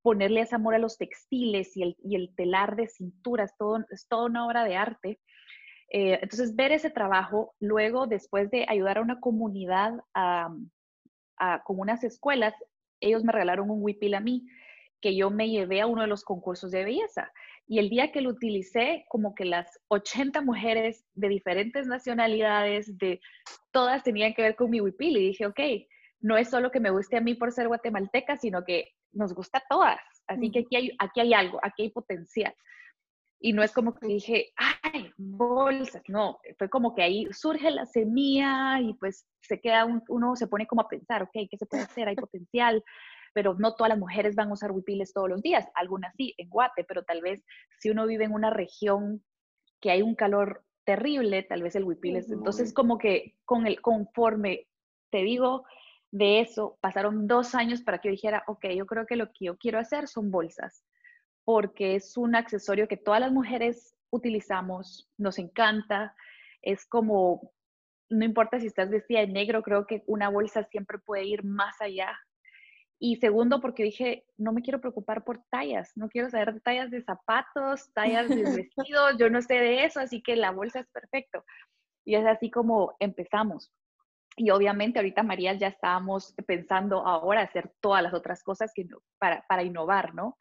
ponerle 0.00 0.42
ese 0.42 0.54
amor 0.54 0.76
a 0.76 0.78
los 0.78 0.96
textiles 0.96 1.76
y 1.76 1.82
el, 1.82 1.96
y 2.04 2.14
el 2.14 2.34
telar 2.36 2.76
de 2.76 2.86
cinturas, 2.86 3.56
todo, 3.58 3.84
es 3.90 4.06
toda 4.06 4.26
una 4.26 4.46
obra 4.46 4.62
de 4.64 4.76
arte. 4.76 5.20
Eh, 5.90 6.18
entonces, 6.22 6.54
ver 6.54 6.70
ese 6.70 6.90
trabajo, 6.90 7.54
luego, 7.58 8.06
después 8.06 8.50
de 8.50 8.64
ayudar 8.68 8.98
a 8.98 9.02
una 9.02 9.18
comunidad, 9.18 9.94
a, 10.14 10.50
a, 11.38 11.62
con 11.64 11.78
unas 11.78 12.04
escuelas, 12.04 12.54
ellos 13.00 13.24
me 13.24 13.32
regalaron 13.32 13.70
un 13.70 13.82
huipil 13.82 14.14
a 14.14 14.20
mí, 14.20 14.46
que 15.00 15.14
yo 15.14 15.30
me 15.30 15.48
llevé 15.48 15.80
a 15.80 15.86
uno 15.86 16.02
de 16.02 16.08
los 16.08 16.24
concursos 16.24 16.70
de 16.70 16.84
belleza. 16.84 17.32
Y 17.66 17.78
el 17.78 17.90
día 17.90 18.10
que 18.10 18.20
lo 18.20 18.30
utilicé, 18.30 19.04
como 19.08 19.34
que 19.34 19.44
las 19.44 19.78
80 19.88 20.40
mujeres 20.40 21.04
de 21.14 21.28
diferentes 21.28 21.86
nacionalidades, 21.86 22.98
de 22.98 23.20
todas 23.70 24.02
tenían 24.02 24.34
que 24.34 24.42
ver 24.42 24.56
con 24.56 24.70
mi 24.70 24.80
huipil. 24.80 25.16
Y 25.16 25.28
dije, 25.28 25.46
ok, 25.46 25.60
no 26.20 26.36
es 26.36 26.50
solo 26.50 26.70
que 26.70 26.80
me 26.80 26.90
guste 26.90 27.16
a 27.16 27.20
mí 27.20 27.34
por 27.34 27.52
ser 27.52 27.68
guatemalteca, 27.68 28.36
sino 28.38 28.64
que 28.64 28.88
nos 29.12 29.34
gusta 29.34 29.58
a 29.58 29.64
todas. 29.68 30.00
Así 30.26 30.50
que 30.50 30.60
aquí 30.60 30.76
hay, 30.76 30.96
aquí 30.98 31.20
hay 31.20 31.34
algo, 31.34 31.60
aquí 31.62 31.82
hay 31.82 31.90
potencial. 31.90 32.54
Y 33.40 33.52
no 33.52 33.62
es 33.62 33.72
como 33.72 33.94
que 33.94 34.06
dije, 34.06 34.52
ay, 34.56 35.12
bolsas, 35.16 36.02
no, 36.08 36.40
fue 36.58 36.68
como 36.68 36.94
que 36.94 37.02
ahí 37.02 37.26
surge 37.32 37.70
la 37.70 37.86
semilla 37.86 38.80
y 38.80 38.94
pues 38.94 39.26
se 39.40 39.60
queda, 39.60 39.86
uno 40.08 40.34
se 40.34 40.48
pone 40.48 40.66
como 40.66 40.82
a 40.82 40.88
pensar, 40.88 41.22
ok, 41.22 41.32
¿qué 41.48 41.56
se 41.56 41.66
puede 41.66 41.84
hacer? 41.84 42.08
Hay 42.08 42.16
potencial 42.16 42.82
pero 43.38 43.54
no 43.54 43.74
todas 43.74 43.90
las 43.90 43.98
mujeres 43.98 44.34
van 44.34 44.48
a 44.48 44.54
usar 44.54 44.72
huipiles 44.72 45.12
todos 45.12 45.28
los 45.28 45.42
días, 45.42 45.66
algunas 45.74 46.14
sí, 46.16 46.34
en 46.38 46.48
Guate, 46.48 46.84
pero 46.84 47.04
tal 47.04 47.20
vez 47.22 47.44
si 47.78 47.90
uno 47.90 48.06
vive 48.06 48.24
en 48.24 48.32
una 48.32 48.50
región 48.50 49.22
que 49.80 49.92
hay 49.92 50.02
un 50.02 50.14
calor 50.14 50.64
terrible, 50.84 51.42
tal 51.42 51.62
vez 51.62 51.76
el 51.76 51.84
huipil 51.84 52.16
es... 52.16 52.30
Entonces, 52.30 52.72
como 52.72 52.98
que 52.98 53.36
con 53.44 53.66
el 53.66 53.80
conforme, 53.80 54.66
te 55.10 55.18
digo, 55.18 55.64
de 56.10 56.40
eso, 56.40 56.78
pasaron 56.80 57.28
dos 57.28 57.54
años 57.54 57.82
para 57.82 57.98
que 57.98 58.08
yo 58.08 58.12
dijera, 58.12 58.42
ok, 58.46 58.66
yo 58.74 58.86
creo 58.86 59.06
que 59.06 59.16
lo 59.16 59.26
que 59.26 59.46
yo 59.46 59.56
quiero 59.56 59.78
hacer 59.78 60.08
son 60.08 60.30
bolsas, 60.30 60.82
porque 61.48 61.94
es 61.94 62.18
un 62.18 62.36
accesorio 62.36 62.88
que 62.88 62.98
todas 62.98 63.22
las 63.22 63.32
mujeres 63.32 63.96
utilizamos, 64.10 65.10
nos 65.16 65.38
encanta, 65.38 66.14
es 66.60 66.84
como, 66.84 67.54
no 68.10 68.26
importa 68.26 68.60
si 68.60 68.66
estás 68.66 68.90
vestida 68.90 69.20
de 69.20 69.28
negro, 69.28 69.62
creo 69.62 69.86
que 69.86 70.02
una 70.06 70.28
bolsa 70.28 70.64
siempre 70.64 70.98
puede 70.98 71.24
ir 71.24 71.44
más 71.44 71.80
allá 71.80 72.14
y 72.98 73.16
segundo, 73.16 73.62
porque 73.62 73.82
dije, 73.82 74.26
no 74.36 74.52
me 74.52 74.60
quiero 74.60 74.82
preocupar 74.82 75.24
por 75.24 75.42
tallas, 75.48 75.90
no 75.96 76.10
quiero 76.10 76.28
saber 76.28 76.60
tallas 76.60 76.90
de 76.90 77.00
zapatos, 77.00 77.90
tallas 77.94 78.28
de 78.28 78.42
vestidos, 78.66 79.16
yo 79.18 79.30
no 79.30 79.40
sé 79.40 79.54
de 79.54 79.86
eso, 79.86 80.00
así 80.00 80.20
que 80.20 80.36
la 80.36 80.50
bolsa 80.50 80.80
es 80.80 80.88
perfecto. 80.88 81.46
Y 82.04 82.16
es 82.16 82.26
así 82.26 82.50
como 82.50 82.94
empezamos. 83.00 83.72
Y 84.36 84.50
obviamente 84.50 84.98
ahorita 84.98 85.22
María 85.22 85.54
ya 85.54 85.68
estábamos 85.68 86.34
pensando 86.46 87.06
ahora 87.06 87.40
hacer 87.40 87.72
todas 87.80 88.02
las 88.02 88.12
otras 88.12 88.42
cosas 88.42 88.70
que, 88.74 88.86
para, 89.18 89.46
para 89.48 89.62
innovar, 89.62 90.14
¿no? 90.14 90.36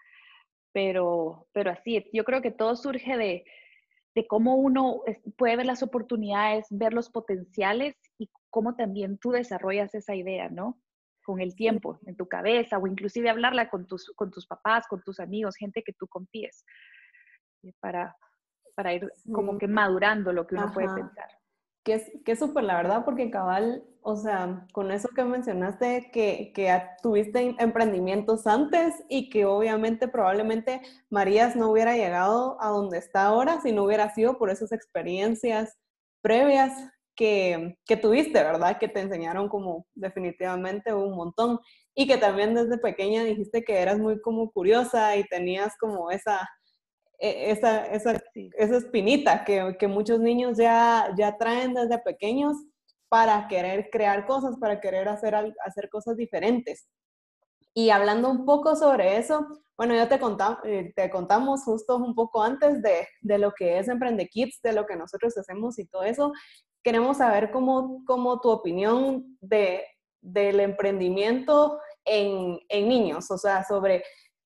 Pero, 0.77 1.47
pero 1.53 1.71
así, 1.71 2.07
yo 2.13 2.23
creo 2.23 2.43
que 2.43 2.51
todo 2.51 2.75
surge 2.75 3.17
de, 3.17 3.45
de 4.13 4.27
cómo 4.27 4.57
uno 4.57 5.01
puede 5.35 5.55
ver 5.55 5.65
las 5.65 5.81
oportunidades, 5.81 6.67
ver 6.69 6.93
los 6.93 7.09
potenciales 7.09 7.95
y 8.19 8.29
cómo 8.51 8.75
también 8.75 9.17
tú 9.17 9.31
desarrollas 9.31 9.95
esa 9.95 10.13
idea, 10.13 10.49
¿no? 10.49 10.79
con 11.25 11.41
el 11.41 11.55
tiempo 11.55 11.99
en 12.05 12.15
tu 12.15 12.27
cabeza 12.27 12.77
o 12.77 12.85
inclusive 12.85 13.27
hablarla 13.27 13.71
con 13.71 13.87
tus, 13.87 14.13
con 14.15 14.29
tus 14.29 14.45
papás, 14.45 14.85
con 14.87 15.01
tus 15.01 15.19
amigos, 15.19 15.55
gente 15.55 15.81
que 15.81 15.93
tú 15.93 16.07
confíes, 16.07 16.63
eh, 17.63 17.73
para, 17.79 18.15
para 18.75 18.93
ir 18.93 19.11
como 19.33 19.57
que 19.57 19.67
madurando 19.67 20.31
lo 20.31 20.45
que 20.45 20.53
uno 20.53 20.71
puede 20.71 20.93
pensar. 20.93 21.27
Que 21.87 21.93
es 21.93 22.11
que 22.25 22.35
súper, 22.35 22.65
la 22.65 22.75
verdad, 22.75 23.05
porque 23.05 23.31
cabal, 23.31 23.81
o 24.01 24.17
sea, 24.17 24.67
con 24.73 24.91
eso 24.91 25.07
que 25.15 25.23
mencionaste, 25.23 26.11
que, 26.11 26.51
que 26.53 26.81
tuviste 27.01 27.55
emprendimientos 27.59 28.45
antes 28.45 28.93
y 29.07 29.29
que 29.29 29.45
obviamente 29.45 30.09
probablemente 30.09 30.81
Marías 31.09 31.55
no 31.55 31.71
hubiera 31.71 31.95
llegado 31.95 32.61
a 32.61 32.67
donde 32.67 32.97
está 32.97 33.23
ahora 33.27 33.61
si 33.61 33.71
no 33.71 33.85
hubiera 33.85 34.13
sido 34.13 34.37
por 34.37 34.49
esas 34.49 34.73
experiencias 34.73 35.77
previas 36.21 36.73
que, 37.17 37.77
tuviste, 38.01 38.43
¿verdad? 38.43 38.77
Que 38.79 38.87
te 38.87 39.01
enseñaron 39.01 39.49
como 39.49 39.87
definitivamente 39.95 40.93
un 40.93 41.15
montón 41.15 41.59
y 41.95 42.07
que 42.07 42.17
también 42.17 42.53
desde 42.53 42.77
pequeña 42.77 43.23
dijiste 43.23 43.63
que 43.63 43.79
eras 43.79 43.97
muy 43.97 44.21
como 44.21 44.51
curiosa 44.51 45.15
y 45.17 45.23
tenías 45.25 45.73
como 45.79 46.11
esa, 46.11 46.47
e, 47.19 47.51
esa, 47.51 47.85
esa, 47.87 48.21
esa 48.33 48.77
espinita 48.77 49.43
que, 49.43 49.75
que, 49.79 49.87
muchos 49.87 50.19
niños 50.19 50.57
ya, 50.57 51.13
ya 51.17 51.37
traen 51.37 51.73
desde 51.73 51.97
pequeños 51.99 52.57
para 53.09 53.47
querer 53.47 53.89
crear 53.89 54.25
cosas, 54.25 54.57
para 54.57 54.79
querer 54.79 55.07
hacer, 55.07 55.35
hacer 55.35 55.89
cosas 55.89 56.17
diferentes. 56.17 56.87
Y 57.73 57.89
hablando 57.89 58.29
un 58.29 58.45
poco 58.45 58.75
sobre 58.75 59.17
eso, 59.17 59.47
bueno, 59.77 59.93
ya 59.93 60.09
te, 60.09 60.19
contamos, 60.19 60.57
eh, 60.63 60.91
te 60.95 61.09
contamos 61.11 61.63
justo 61.63 61.97
un 61.97 62.15
poco 62.15 62.41
antes 62.41 62.81
de, 62.81 63.07
de, 63.21 63.37
lo 63.37 63.51
que 63.51 63.77
es 63.77 63.87
Emprende 63.87 64.27
Kids, 64.27 64.59
de 64.63 64.73
lo 64.73 64.87
que 64.87 64.95
nosotros 64.95 65.37
hacemos 65.37 65.77
y 65.77 65.85
todo 65.85 66.03
eso. 66.03 66.33
Queremos 66.83 67.17
saber 67.17 67.51
cómo, 67.51 68.03
cómo 68.07 68.41
tu 68.41 68.49
opinión 68.49 69.37
de, 69.39 69.85
del 70.21 70.59
emprendimiento 70.59 71.79
en, 72.05 72.59
en, 72.69 72.89
niños, 72.89 73.29
o 73.29 73.37
sea, 73.37 73.63
sobre 73.63 74.03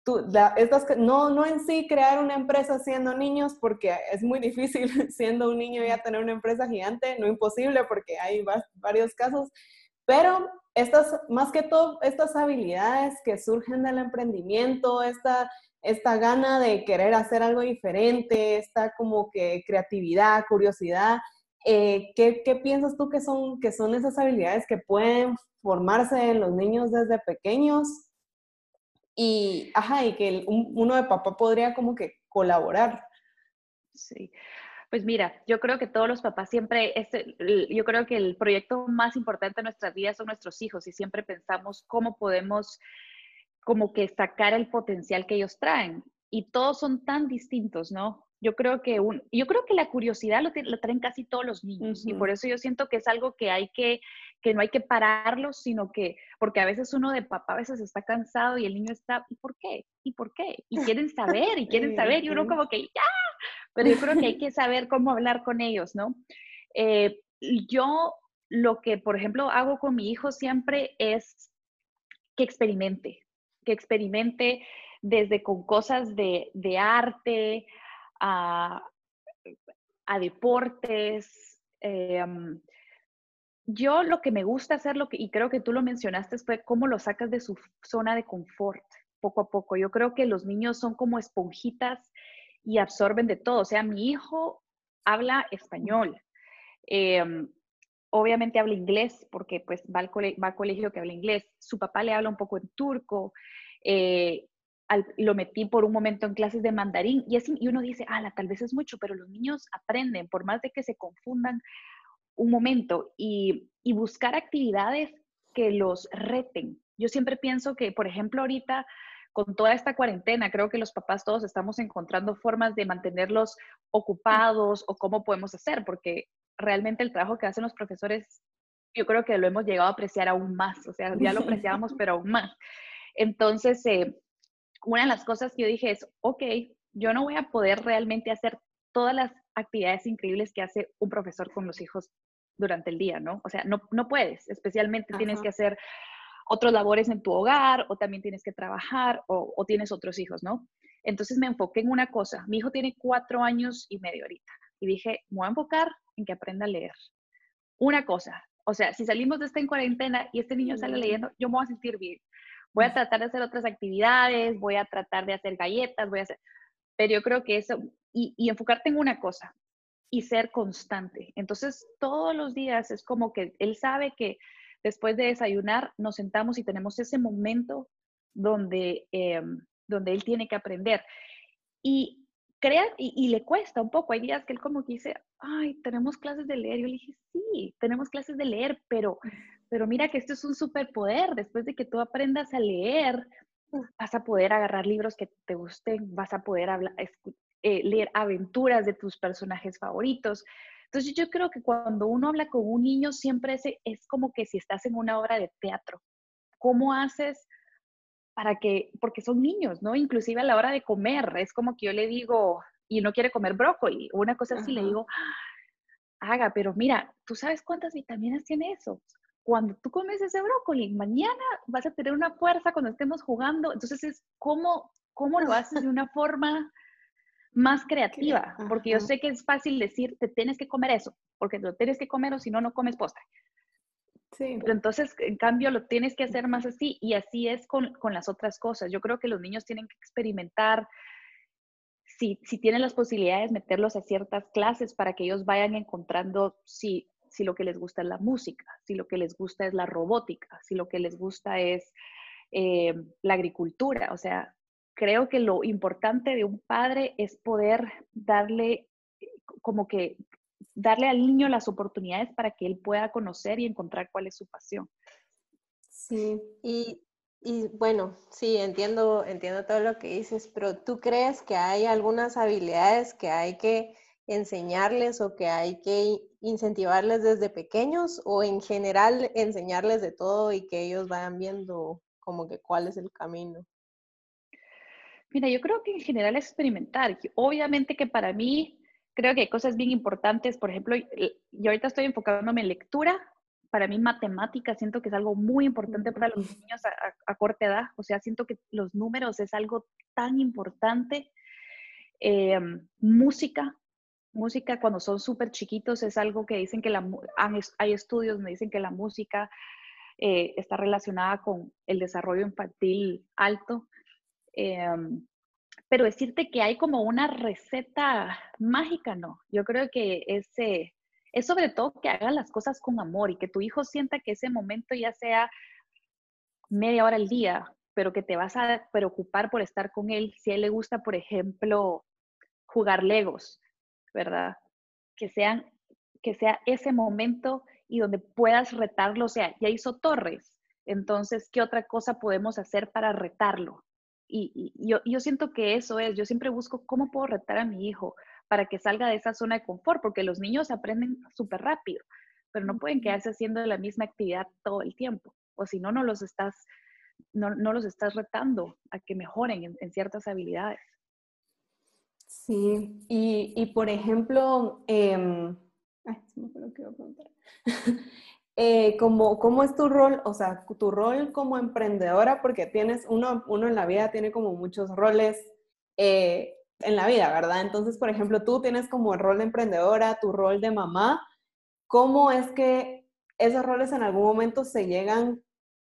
tu, 0.09 0.25
estas, 0.55 0.85
no, 0.97 1.29
no 1.29 1.45
en 1.45 1.59
sí 1.59 1.87
crear 1.87 2.19
una 2.19 2.35
empresa 2.35 2.79
siendo 2.79 3.15
niños, 3.15 3.55
porque 3.59 3.95
es 4.11 4.23
muy 4.23 4.39
difícil 4.39 4.89
siendo 5.11 5.49
un 5.49 5.57
niño 5.57 5.83
ya 5.83 5.99
tener 5.99 6.21
una 6.21 6.31
empresa 6.31 6.67
gigante, 6.67 7.17
no 7.19 7.27
imposible 7.27 7.83
porque 7.85 8.17
hay 8.19 8.43
varios 8.75 9.13
casos, 9.13 9.49
pero 10.05 10.49
estas, 10.73 11.19
más 11.29 11.51
que 11.51 11.61
todo, 11.61 11.99
estas 12.01 12.35
habilidades 12.35 13.13
que 13.23 13.37
surgen 13.37 13.83
del 13.83 13.99
emprendimiento, 13.99 15.03
esta, 15.03 15.49
esta 15.81 16.17
gana 16.17 16.59
de 16.59 16.85
querer 16.85 17.13
hacer 17.13 17.43
algo 17.43 17.61
diferente, 17.61 18.57
esta 18.57 18.93
como 18.97 19.29
que 19.31 19.63
creatividad, 19.67 20.45
curiosidad, 20.49 21.19
eh, 21.65 22.11
¿qué, 22.15 22.41
¿qué, 22.43 22.55
piensas 22.55 22.97
tú 22.97 23.09
que 23.09 23.21
son, 23.21 23.59
que 23.59 23.71
son 23.71 23.93
esas 23.93 24.17
habilidades 24.17 24.65
que 24.67 24.77
pueden 24.77 25.35
formarse 25.61 26.31
en 26.31 26.39
los 26.39 26.51
niños 26.53 26.91
desde 26.91 27.19
pequeños? 27.19 28.08
Y, 29.21 29.69
ajá, 29.75 30.05
y 30.05 30.13
que 30.13 30.45
uno 30.47 30.95
de 30.95 31.03
papá 31.03 31.35
podría 31.35 31.73
como 31.73 31.93
que 31.93 32.21
colaborar. 32.29 33.05
Sí. 33.93 34.31
Pues 34.89 35.03
mira, 35.03 35.43
yo 35.45 35.59
creo 35.59 35.77
que 35.77 35.87
todos 35.87 36.07
los 36.07 36.21
papás 36.21 36.49
siempre, 36.49 36.93
este, 36.97 37.35
yo 37.69 37.83
creo 37.83 38.05
que 38.05 38.15
el 38.15 38.37
proyecto 38.37 38.87
más 38.87 39.17
importante 39.17 39.59
de 39.59 39.63
nuestras 39.63 39.93
vidas 39.93 40.15
son 40.15 40.27
nuestros 40.27 40.61
hijos 40.61 40.87
y 40.87 40.93
siempre 40.93 41.23
pensamos 41.23 41.83
cómo 41.85 42.15
podemos 42.17 42.79
como 43.65 43.91
que 43.91 44.07
sacar 44.07 44.53
el 44.53 44.69
potencial 44.69 45.25
que 45.27 45.35
ellos 45.35 45.59
traen. 45.59 46.01
Y 46.29 46.49
todos 46.51 46.79
son 46.79 47.03
tan 47.03 47.27
distintos, 47.27 47.91
¿no? 47.91 48.25
Yo 48.41 48.55
creo 48.55 48.81
que, 48.81 48.99
un, 48.99 49.21
yo 49.31 49.45
creo 49.47 49.65
que 49.65 49.73
la 49.73 49.89
curiosidad 49.89 50.41
lo, 50.41 50.51
lo 50.55 50.79
traen 50.79 50.99
casi 50.99 51.25
todos 51.25 51.45
los 51.45 51.63
niños 51.63 52.05
y 52.05 52.13
por 52.13 52.29
eso 52.29 52.47
yo 52.47 52.57
siento 52.57 52.87
que 52.87 52.97
es 52.97 53.07
algo 53.07 53.35
que 53.35 53.51
hay 53.51 53.69
que, 53.69 53.99
que 54.41 54.53
no 54.53 54.61
hay 54.61 54.69
que 54.69 54.79
pararlo, 54.79 55.51
sino 55.51 55.91
que, 55.91 56.15
porque 56.39 56.61
a 56.61 56.65
veces 56.65 56.93
uno 56.93 57.11
de 57.11 57.21
papá 57.21 57.53
a 57.53 57.57
veces 57.57 57.81
está 57.81 58.01
cansado 58.01 58.57
y 58.57 58.65
el 58.65 58.73
niño 58.73 58.93
está, 58.93 59.25
¿y 59.29 59.35
por 59.35 59.57
qué? 59.57 59.85
¿Y 60.03 60.13
por 60.13 60.33
qué? 60.33 60.63
Y 60.69 60.77
quieren 60.97 61.09
saber, 61.09 61.57
y 61.57 61.67
quieren 61.67 61.95
saber, 61.95 62.23
y 62.23 62.29
uno 62.29 62.47
como 62.47 62.69
que, 62.69 62.83
ya, 62.83 63.01
pero 63.73 63.89
yo 63.89 63.97
creo 63.97 64.17
que 64.17 64.25
hay 64.25 64.37
que 64.37 64.51
saber 64.51 64.87
cómo 64.87 65.11
hablar 65.11 65.43
con 65.43 65.59
ellos, 65.59 65.93
¿no? 65.93 66.15
Eh, 66.73 67.19
yo 67.41 68.13
lo 68.49 68.81
que, 68.81 68.97
por 68.97 69.15
ejemplo, 69.15 69.49
hago 69.49 69.79
con 69.79 69.95
mi 69.95 70.09
hijo 70.09 70.31
siempre 70.31 70.95
es 70.97 71.51
que 72.35 72.43
experimente, 72.43 73.19
que 73.65 73.73
experimente 73.73 74.65
desde 75.01 75.43
con 75.43 75.65
cosas 75.65 76.15
de, 76.15 76.51
de 76.53 76.77
arte 76.77 77.65
a, 78.19 78.83
a 80.05 80.19
deportes. 80.19 81.61
Eh, 81.81 82.25
yo 83.71 84.01
lo 84.03 84.21
que 84.21 84.31
me 84.31 84.43
gusta 84.43 84.75
hacer, 84.75 84.97
lo 84.97 85.09
que, 85.09 85.17
y 85.17 85.29
creo 85.29 85.49
que 85.49 85.59
tú 85.59 85.71
lo 85.71 85.83
mencionaste, 85.83 86.39
fue 86.39 86.63
cómo 86.63 86.87
lo 86.87 86.97
sacas 86.97 87.29
de 87.29 87.39
su 87.39 87.55
zona 87.83 88.15
de 88.15 88.23
confort 88.23 88.83
poco 89.19 89.41
a 89.41 89.49
poco. 89.49 89.75
Yo 89.75 89.91
creo 89.91 90.15
que 90.15 90.25
los 90.25 90.45
niños 90.45 90.79
son 90.79 90.95
como 90.95 91.19
esponjitas 91.19 92.11
y 92.63 92.79
absorben 92.79 93.27
de 93.27 93.35
todo. 93.35 93.59
O 93.59 93.65
sea, 93.65 93.83
mi 93.83 94.09
hijo 94.09 94.63
habla 95.05 95.45
español. 95.51 96.19
Em, 96.87 97.47
obviamente 98.09 98.57
habla 98.57 98.73
inglés 98.73 99.27
porque 99.31 99.59
pues 99.59 99.83
va 99.83 99.99
al, 99.99 100.09
va 100.43 100.55
colegio 100.55 100.91
que 100.91 100.99
habla 100.99 101.13
inglés. 101.13 101.45
Su 101.59 101.77
papá 101.77 102.03
le 102.03 102.13
habla 102.13 102.29
un 102.29 102.37
poco 102.37 102.57
en 102.57 102.67
turco. 102.69 103.33
Eh, 103.83 104.48
lo 105.17 105.35
metí 105.35 105.65
por 105.65 105.85
un 105.85 105.91
momento 105.91 106.25
en 106.25 106.33
clases 106.33 106.63
de 106.63 106.71
mandarín 106.71 107.23
y, 107.27 107.37
así, 107.37 107.55
y 107.59 107.67
uno 107.67 107.81
dice, 107.81 108.05
ah, 108.07 108.31
tal 108.35 108.47
vez 108.47 108.61
es 108.61 108.73
mucho, 108.73 108.97
pero 108.97 109.15
los 109.15 109.29
niños 109.29 109.67
aprenden, 109.71 110.27
por 110.27 110.45
más 110.45 110.61
de 110.61 110.71
que 110.71 110.83
se 110.83 110.95
confundan 110.95 111.61
un 112.35 112.49
momento 112.49 113.13
y, 113.17 113.69
y 113.83 113.93
buscar 113.93 114.35
actividades 114.35 115.11
que 115.53 115.71
los 115.71 116.07
reten. 116.11 116.81
Yo 116.97 117.07
siempre 117.07 117.37
pienso 117.37 117.75
que, 117.75 117.91
por 117.91 118.07
ejemplo, 118.07 118.41
ahorita 118.41 118.85
con 119.33 119.55
toda 119.55 119.73
esta 119.73 119.95
cuarentena, 119.95 120.51
creo 120.51 120.69
que 120.69 120.77
los 120.77 120.91
papás 120.91 121.23
todos 121.23 121.43
estamos 121.43 121.79
encontrando 121.79 122.35
formas 122.35 122.75
de 122.75 122.85
mantenerlos 122.85 123.55
ocupados 123.91 124.83
o 124.87 124.95
cómo 124.95 125.23
podemos 125.23 125.53
hacer, 125.53 125.85
porque 125.85 126.25
realmente 126.57 127.03
el 127.03 127.11
trabajo 127.11 127.37
que 127.37 127.47
hacen 127.47 127.63
los 127.63 127.73
profesores, 127.73 128.41
yo 128.95 129.05
creo 129.05 129.23
que 129.23 129.37
lo 129.37 129.47
hemos 129.47 129.65
llegado 129.65 129.87
a 129.87 129.93
apreciar 129.93 130.27
aún 130.27 130.55
más, 130.55 130.87
o 130.87 130.93
sea, 130.93 131.15
ya 131.17 131.33
lo 131.33 131.41
apreciábamos, 131.63 131.93
pero 131.97 132.13
aún 132.13 132.31
más. 132.31 132.55
Entonces, 133.15 133.85
eh, 133.85 134.15
una 134.85 135.01
de 135.03 135.07
las 135.07 135.25
cosas 135.25 135.53
que 135.55 135.63
yo 135.63 135.67
dije 135.67 135.91
es, 135.91 136.07
ok, 136.21 136.43
yo 136.93 137.13
no 137.13 137.23
voy 137.23 137.35
a 137.35 137.49
poder 137.51 137.83
realmente 137.83 138.31
hacer 138.31 138.57
todas 138.93 139.13
las 139.13 139.31
actividades 139.55 140.05
increíbles 140.07 140.51
que 140.53 140.61
hace 140.61 140.89
un 140.99 141.09
profesor 141.09 141.51
con 141.51 141.67
los 141.67 141.81
hijos 141.81 142.09
durante 142.57 142.89
el 142.89 142.97
día, 142.97 143.19
¿no? 143.19 143.41
O 143.43 143.49
sea, 143.49 143.63
no, 143.63 143.81
no 143.91 144.07
puedes, 144.07 144.49
especialmente 144.49 145.13
tienes 145.17 145.41
que 145.41 145.49
hacer 145.49 145.77
otros 146.49 146.73
labores 146.73 147.09
en 147.09 147.21
tu 147.21 147.31
hogar 147.31 147.85
o 147.89 147.95
también 147.95 148.21
tienes 148.21 148.43
que 148.43 148.51
trabajar 148.51 149.21
o, 149.27 149.63
tienes 149.67 149.91
otros 149.91 150.17
hijos, 150.17 150.43
¿no? 150.43 150.67
Entonces 151.03 151.37
me 151.37 151.47
enfoqué 151.47 151.81
en 151.81 151.89
una 151.89 152.07
cosa. 152.07 152.43
Mi 152.47 152.57
hijo 152.57 152.71
tiene 152.71 152.95
cuatro 152.97 153.43
años 153.43 153.85
y 153.89 153.99
medio 153.99 154.23
ahorita 154.23 154.51
y 154.81 154.87
dije, 154.87 155.19
me 155.29 155.37
voy 155.37 155.45
a 155.45 155.49
enfocar 155.49 155.91
en 156.17 156.25
que 156.25 156.33
aprenda 156.33 156.65
a 156.65 156.69
leer. 156.69 156.91
Una 157.77 158.03
cosa, 158.03 158.43
o 158.65 158.73
sea, 158.73 158.93
si 158.93 159.05
salimos 159.05 159.39
de 159.39 159.45
esta 159.45 159.59
en 159.59 159.67
cuarentena 159.67 160.27
y 160.33 160.39
este 160.39 160.55
niño 160.55 160.75
sale 160.75 160.97
leyendo, 160.97 161.31
yo 161.39 161.49
me 161.49 161.53
voy 161.53 161.63
a 161.63 161.67
sentir 161.67 161.97
bien. 161.97 162.19
Voy 162.73 162.85
a 162.85 162.93
tratar 162.93 163.19
de 163.19 163.25
hacer 163.27 163.41
otras 163.41 163.65
actividades, 163.65 164.59
voy 164.59 164.75
a 164.75 164.85
tratar 164.85 165.25
de 165.25 165.33
hacer 165.33 165.55
galletas, 165.55 166.09
voy 166.09 166.19
a 166.19 166.23
hacer... 166.23 166.39
Pero 166.95 167.13
yo 167.13 167.21
creo 167.21 167.43
que 167.43 167.57
eso, 167.57 167.79
y, 168.13 168.33
y 168.37 168.49
enfocarte 168.49 168.89
en 168.89 168.97
una 168.97 169.19
cosa 169.19 169.55
y 170.11 170.23
ser 170.23 170.51
constante. 170.51 171.31
Entonces, 171.35 171.87
todos 171.99 172.35
los 172.35 172.53
días 172.53 172.91
es 172.91 173.03
como 173.03 173.31
que 173.31 173.55
él 173.59 173.75
sabe 173.75 174.13
que 174.17 174.37
Después 174.83 175.17
de 175.17 175.25
desayunar, 175.25 175.93
nos 175.97 176.15
sentamos 176.15 176.57
y 176.57 176.63
tenemos 176.63 176.99
ese 176.99 177.17
momento 177.17 177.89
donde, 178.33 179.07
em, 179.11 179.65
donde 179.87 180.13
él 180.13 180.23
tiene 180.23 180.47
que 180.47 180.55
aprender. 180.55 181.03
Y 181.83 182.25
crea, 182.59 182.85
y, 182.97 183.27
le 183.29 183.43
cuesta 183.43 183.81
un 183.81 183.89
poco. 183.89 184.13
Hay 184.13 184.21
días 184.21 184.45
que 184.45 184.53
él 184.53 184.59
como 184.59 184.85
que 184.85 184.93
dice, 184.93 185.15
ay, 185.39 185.75
tenemos 185.83 186.17
clases 186.17 186.47
de 186.47 186.55
leer. 186.55 186.79
Yo 186.79 186.87
le 186.87 186.93
dije, 186.93 187.13
sí, 187.33 187.75
tenemos 187.79 188.09
clases 188.09 188.37
de 188.37 188.45
leer, 188.45 188.81
pero, 188.87 189.19
pero 189.69 189.87
mira 189.87 190.09
que 190.09 190.17
esto 190.17 190.33
es 190.33 190.43
un 190.43 190.55
superpoder. 190.55 191.35
Después 191.35 191.65
de 191.65 191.75
que 191.75 191.85
tú 191.85 191.99
aprendas 191.99 192.53
a 192.53 192.59
leer, 192.59 193.27
vas 193.97 194.15
a 194.15 194.23
poder 194.23 194.53
agarrar 194.53 194.85
libros 194.85 195.15
que 195.15 195.29
te 195.45 195.55
gusten, 195.55 196.13
vas 196.15 196.33
a 196.33 196.41
poder 196.41 196.69
hablar, 196.69 196.93
eh, 196.97 197.83
leer 197.83 198.09
aventuras 198.13 198.85
de 198.85 198.93
tus 198.93 199.17
personajes 199.17 199.77
favoritos. 199.77 200.43
Entonces 200.85 201.13
yo 201.13 201.29
creo 201.29 201.51
que 201.51 201.61
cuando 201.61 202.07
uno 202.07 202.29
habla 202.29 202.47
con 202.47 202.61
un 202.65 202.81
niño 202.81 203.11
siempre 203.11 203.53
es, 203.53 203.63
es 203.83 204.07
como 204.07 204.33
que 204.33 204.45
si 204.45 204.57
estás 204.57 204.85
en 204.85 204.95
una 204.95 205.19
obra 205.19 205.39
de 205.39 205.51
teatro. 205.59 206.01
¿Cómo 206.57 206.93
haces 206.93 207.47
para 208.33 208.55
que, 208.55 208.89
porque 208.99 209.21
son 209.21 209.41
niños, 209.41 209.83
¿no? 209.83 209.95
Inclusive 209.95 210.41
a 210.41 210.45
la 210.45 210.55
hora 210.55 210.71
de 210.71 210.81
comer, 210.81 211.33
es 211.37 211.53
como 211.53 211.75
que 211.75 211.87
yo 211.87 211.93
le 211.93 212.07
digo, 212.07 212.63
y 212.87 213.01
no 213.01 213.11
quiere 213.11 213.31
comer 213.31 213.53
brócoli, 213.53 214.09
o 214.13 214.19
una 214.19 214.35
cosa 214.35 214.55
así, 214.55 214.71
le 214.71 214.83
digo, 214.83 215.05
haga, 216.21 216.51
pero 216.53 216.73
mira, 216.73 217.13
¿tú 217.25 217.35
sabes 217.35 217.61
cuántas 217.61 217.93
vitaminas 217.93 218.43
tiene 218.45 218.71
eso? 218.71 219.01
Cuando 219.43 219.75
tú 219.75 219.89
comes 219.89 220.21
ese 220.21 220.41
brócoli, 220.41 220.93
mañana 220.93 221.43
vas 221.67 221.85
a 221.85 221.91
tener 221.91 222.13
una 222.13 222.31
fuerza 222.31 222.71
cuando 222.71 222.91
estemos 222.91 223.21
jugando. 223.21 223.73
Entonces 223.73 224.03
es 224.03 224.23
cómo, 224.37 224.91
cómo 225.13 225.39
lo 225.41 225.53
haces 225.53 225.81
de 225.81 225.89
una 225.89 226.07
forma 226.13 226.71
más 227.53 227.83
creativa, 227.85 228.55
porque 228.69 228.91
yo 228.91 228.99
sé 228.99 229.19
que 229.19 229.27
es 229.27 229.43
fácil 229.43 229.79
decir, 229.79 230.17
te 230.19 230.27
tienes 230.27 230.57
que 230.57 230.67
comer 230.67 230.91
eso, 230.91 231.15
porque 231.39 231.57
lo 231.57 231.75
tienes 231.75 231.97
que 231.97 232.07
comer 232.07 232.33
o 232.33 232.39
si 232.39 232.51
no, 232.51 232.61
no 232.61 232.73
comes 232.73 232.95
postre. 232.95 233.23
Sí. 234.37 234.57
Pero 234.61 234.71
entonces, 234.71 235.15
en 235.17 235.35
cambio, 235.35 235.71
lo 235.71 235.87
tienes 235.87 236.15
que 236.15 236.23
hacer 236.23 236.47
más 236.47 236.65
así 236.65 236.99
y 237.01 237.15
así 237.15 237.47
es 237.47 237.65
con, 237.65 237.93
con 237.95 238.13
las 238.13 238.29
otras 238.29 238.59
cosas. 238.59 238.91
Yo 238.91 239.01
creo 239.01 239.17
que 239.17 239.27
los 239.27 239.41
niños 239.41 239.65
tienen 239.65 239.87
que 239.87 239.95
experimentar, 239.97 240.87
si, 242.05 242.39
si 242.43 242.57
tienen 242.59 242.81
las 242.81 242.93
posibilidades, 242.93 243.51
meterlos 243.51 243.95
a 243.95 244.01
ciertas 244.01 244.45
clases 244.53 244.93
para 244.93 245.13
que 245.13 245.23
ellos 245.23 245.45
vayan 245.45 245.75
encontrando 245.75 246.57
si, 246.65 247.09
si 247.29 247.43
lo 247.43 247.55
que 247.55 247.63
les 247.63 247.77
gusta 247.77 248.01
es 248.01 248.07
la 248.07 248.17
música, 248.17 248.65
si 248.83 248.95
lo 248.95 249.07
que 249.07 249.17
les 249.17 249.37
gusta 249.37 249.65
es 249.65 249.73
la 249.73 249.85
robótica, 249.85 250.59
si 250.63 250.75
lo 250.75 250.87
que 250.87 250.99
les 250.99 251.17
gusta 251.17 251.59
es 251.59 251.93
eh, 252.51 252.93
la 253.21 253.35
agricultura. 253.35 254.09
O 254.11 254.17
sea, 254.17 254.55
creo 254.93 255.29
que 255.29 255.39
lo 255.39 255.63
importante 255.63 256.35
de 256.35 256.43
un 256.43 256.59
padre 256.59 257.15
es 257.17 257.37
poder 257.37 257.91
darle 258.13 258.87
como 259.61 259.87
que 259.87 260.17
darle 260.75 261.07
al 261.07 261.19
niño 261.19 261.49
las 261.49 261.67
oportunidades 261.67 262.33
para 262.33 262.51
que 262.51 262.65
él 262.65 262.77
pueda 262.77 263.11
conocer 263.11 263.59
y 263.59 263.65
encontrar 263.65 264.09
cuál 264.11 264.27
es 264.27 264.35
su 264.35 264.45
pasión. 264.47 264.89
Sí, 265.89 266.41
y, 266.63 267.01
y, 267.41 267.67
bueno, 267.69 268.15
sí, 268.31 268.57
entiendo, 268.57 269.25
entiendo 269.25 269.65
todo 269.65 269.79
lo 269.79 269.97
que 269.97 270.15
dices, 270.15 270.49
pero 270.53 270.77
¿tú 270.77 270.99
crees 270.99 271.41
que 271.41 271.55
hay 271.55 271.85
algunas 271.85 272.37
habilidades 272.37 273.13
que 273.13 273.29
hay 273.29 273.57
que 273.57 273.93
enseñarles 274.29 275.21
o 275.21 275.35
que 275.35 275.47
hay 275.47 275.81
que 275.81 276.21
incentivarles 276.41 277.23
desde 277.23 277.49
pequeños 277.49 278.21
o 278.25 278.43
en 278.43 278.61
general 278.61 279.31
enseñarles 279.35 280.01
de 280.01 280.11
todo 280.11 280.51
y 280.51 280.67
que 280.67 280.83
ellos 280.83 281.07
vayan 281.07 281.37
viendo 281.39 282.01
como 282.19 282.47
que 282.47 282.59
cuál 282.59 282.87
es 282.87 282.97
el 282.97 283.11
camino? 283.11 283.65
Mira, 285.31 285.49
yo 285.49 285.61
creo 285.61 285.83
que 285.83 285.93
en 285.93 286.01
general 286.01 286.35
es 286.35 286.45
experimentar. 286.45 287.19
Obviamente 287.35 287.95
que 287.95 288.07
para 288.07 288.33
mí 288.33 288.79
creo 289.13 289.35
que 289.35 289.41
hay 289.41 289.49
cosas 289.49 289.75
bien 289.75 289.91
importantes. 289.91 290.57
Por 290.57 290.69
ejemplo, 290.69 290.95
yo 290.95 291.69
ahorita 291.69 291.87
estoy 291.87 292.05
enfocándome 292.05 292.61
en 292.61 292.67
lectura. 292.69 293.19
Para 293.69 293.87
mí 293.87 293.99
matemática 293.99 294.73
siento 294.75 295.01
que 295.01 295.09
es 295.09 295.13
algo 295.13 295.35
muy 295.35 295.65
importante 295.65 296.11
para 296.11 296.29
los 296.29 296.57
niños 296.59 296.81
a, 297.25 297.35
corta 297.35 297.65
edad. 297.65 297.83
O 297.95 298.03
sea, 298.03 298.19
siento 298.19 298.45
que 298.45 298.57
los 298.71 298.93
números 298.95 299.39
es 299.39 299.53
algo 299.53 299.85
tan 300.15 300.39
importante. 300.39 301.31
Em, 302.19 302.87
música, 302.99 303.75
música 304.33 304.79
cuando 304.79 304.99
son 304.99 305.19
súper 305.19 305.51
chiquitos 305.51 306.03
es 306.03 306.17
algo 306.17 306.45
que 306.45 306.57
dicen 306.57 306.81
que 306.81 306.89
la, 306.89 307.05
hay 307.77 307.93
estudios 307.93 308.37
donde 308.37 308.51
dicen 308.51 308.69
que 308.69 308.79
la 308.79 308.91
música 308.91 309.49
eh, 310.17 310.53
está 310.57 310.75
relacionada 310.77 311.41
con 311.41 311.71
el 311.87 311.99
desarrollo 311.99 312.45
infantil 312.45 313.25
alto. 313.35 313.87
Em, 314.53 315.25
pero 315.87 316.05
decirte 316.05 316.49
que 316.51 316.61
hay 316.61 316.77
como 316.77 317.01
una 317.01 317.27
receta 317.27 318.37
mágica, 318.59 319.15
no. 319.15 319.39
Yo 319.49 319.63
creo 319.63 319.89
que 319.89 320.23
ese, 320.27 320.93
es 321.31 321.47
sobre 321.47 321.69
todo 321.69 321.93
que 322.01 322.09
hagas 322.09 322.33
las 322.33 322.51
cosas 322.51 322.79
con 322.79 322.99
amor 322.99 323.31
y 323.31 323.37
que 323.37 323.47
tu 323.47 323.61
hijo 323.61 323.83
sienta 323.83 324.19
que 324.19 324.33
ese 324.33 324.49
momento 324.49 324.93
ya 324.93 325.13
sea 325.13 325.49
media 326.69 327.05
hora 327.05 327.15
al 327.15 327.27
día, 327.27 327.73
pero 327.93 328.13
que 328.13 328.21
te 328.21 328.35
vas 328.35 328.55
a 328.55 328.87
preocupar 328.91 329.49
por 329.49 329.61
estar 329.61 329.91
con 329.91 330.11
él. 330.11 330.33
Si 330.37 330.51
a 330.51 330.55
él 330.55 330.61
le 330.61 330.69
gusta, 330.69 330.99
por 330.99 331.15
ejemplo, 331.15 332.05
jugar 332.65 333.03
legos, 333.03 333.59
¿verdad? 334.13 334.57
Que, 335.15 335.29
sean, 335.29 335.65
que 336.21 336.33
sea 336.33 336.59
ese 336.65 336.91
momento 336.91 337.63
y 337.87 337.99
donde 337.99 338.19
puedas 338.19 338.73
retarlo. 338.73 339.25
O 339.25 339.29
sea, 339.29 339.55
ya 339.59 339.69
hizo 339.69 339.97
torres, 339.97 340.59
entonces, 340.89 341.49
¿qué 341.51 341.61
otra 341.61 341.83
cosa 341.83 342.19
podemos 342.19 342.57
hacer 342.57 342.89
para 342.89 343.13
retarlo? 343.13 343.83
Y, 344.27 344.73
yo, 344.75 345.01
yo, 345.05 345.19
siento 345.19 345.53
que 345.53 345.75
eso 345.75 345.99
es, 345.99 346.15
yo 346.15 346.25
siempre 346.25 346.49
busco 346.49 346.83
cómo 346.87 347.11
puedo 347.11 347.27
retar 347.27 347.59
a 347.59 347.65
mi 347.65 347.87
hijo 347.87 348.15
para 348.47 348.65
que 348.65 348.79
salga 348.79 349.07
de 349.07 349.15
esa 349.15 349.35
zona 349.35 349.59
de 349.59 349.65
confort, 349.65 350.01
porque 350.01 350.23
los 350.23 350.39
niños 350.39 350.71
aprenden 350.71 351.17
súper 351.35 351.61
rápido, 351.61 352.03
pero 352.51 352.65
no 352.65 352.79
pueden 352.79 353.01
quedarse 353.01 353.29
haciendo 353.29 353.63
la 353.67 353.77
misma 353.77 354.05
actividad 354.05 354.47
todo 354.63 354.81
el 354.81 354.95
tiempo, 354.95 355.35
o 355.55 355.67
si 355.67 355.79
no, 355.79 355.91
no 355.91 356.03
los 356.03 356.23
estás, 356.23 356.65
no, 357.33 357.53
no 357.53 357.71
los 357.71 357.85
estás 357.85 358.15
retando 358.15 358.77
a 358.89 358.99
que 358.99 359.13
mejoren 359.13 359.77
en 359.79 359.91
ciertas 359.91 360.27
habilidades. 360.27 360.79
Sí, 362.29 363.05
y, 363.09 363.53
y 363.57 363.65
por 363.73 363.89
ejemplo, 363.89 364.83
preguntar. 366.73 367.27
eh, 368.55 368.97
¿cómo, 368.97 369.39
¿Cómo 369.39 369.63
es 369.63 369.75
tu 369.75 369.89
rol, 369.89 370.21
o 370.25 370.33
sea, 370.33 370.65
tu 370.77 370.91
rol 370.91 371.31
como 371.31 371.57
emprendedora? 371.57 372.41
Porque 372.41 372.65
tienes, 372.65 373.05
uno, 373.09 373.43
uno 373.47 373.67
en 373.67 373.75
la 373.75 373.85
vida 373.85 374.11
tiene 374.11 374.31
como 374.31 374.53
muchos 374.53 374.89
roles 374.95 375.37
eh, 375.97 376.55
en 376.81 376.95
la 376.95 377.07
vida, 377.07 377.31
¿verdad? 377.33 377.61
Entonces, 377.61 377.97
por 377.97 378.09
ejemplo, 378.09 378.43
tú 378.43 378.61
tienes 378.61 378.89
como 378.89 379.13
el 379.13 379.19
rol 379.19 379.37
de 379.39 379.45
emprendedora, 379.45 380.19
tu 380.21 380.31
rol 380.31 380.61
de 380.61 380.71
mamá. 380.71 381.25
¿Cómo 381.87 382.31
es 382.31 382.51
que 382.51 383.07
esos 383.37 383.65
roles 383.65 383.91
en 383.91 384.03
algún 384.03 384.23
momento 384.23 384.65
se 384.65 384.87
llegan 384.87 385.41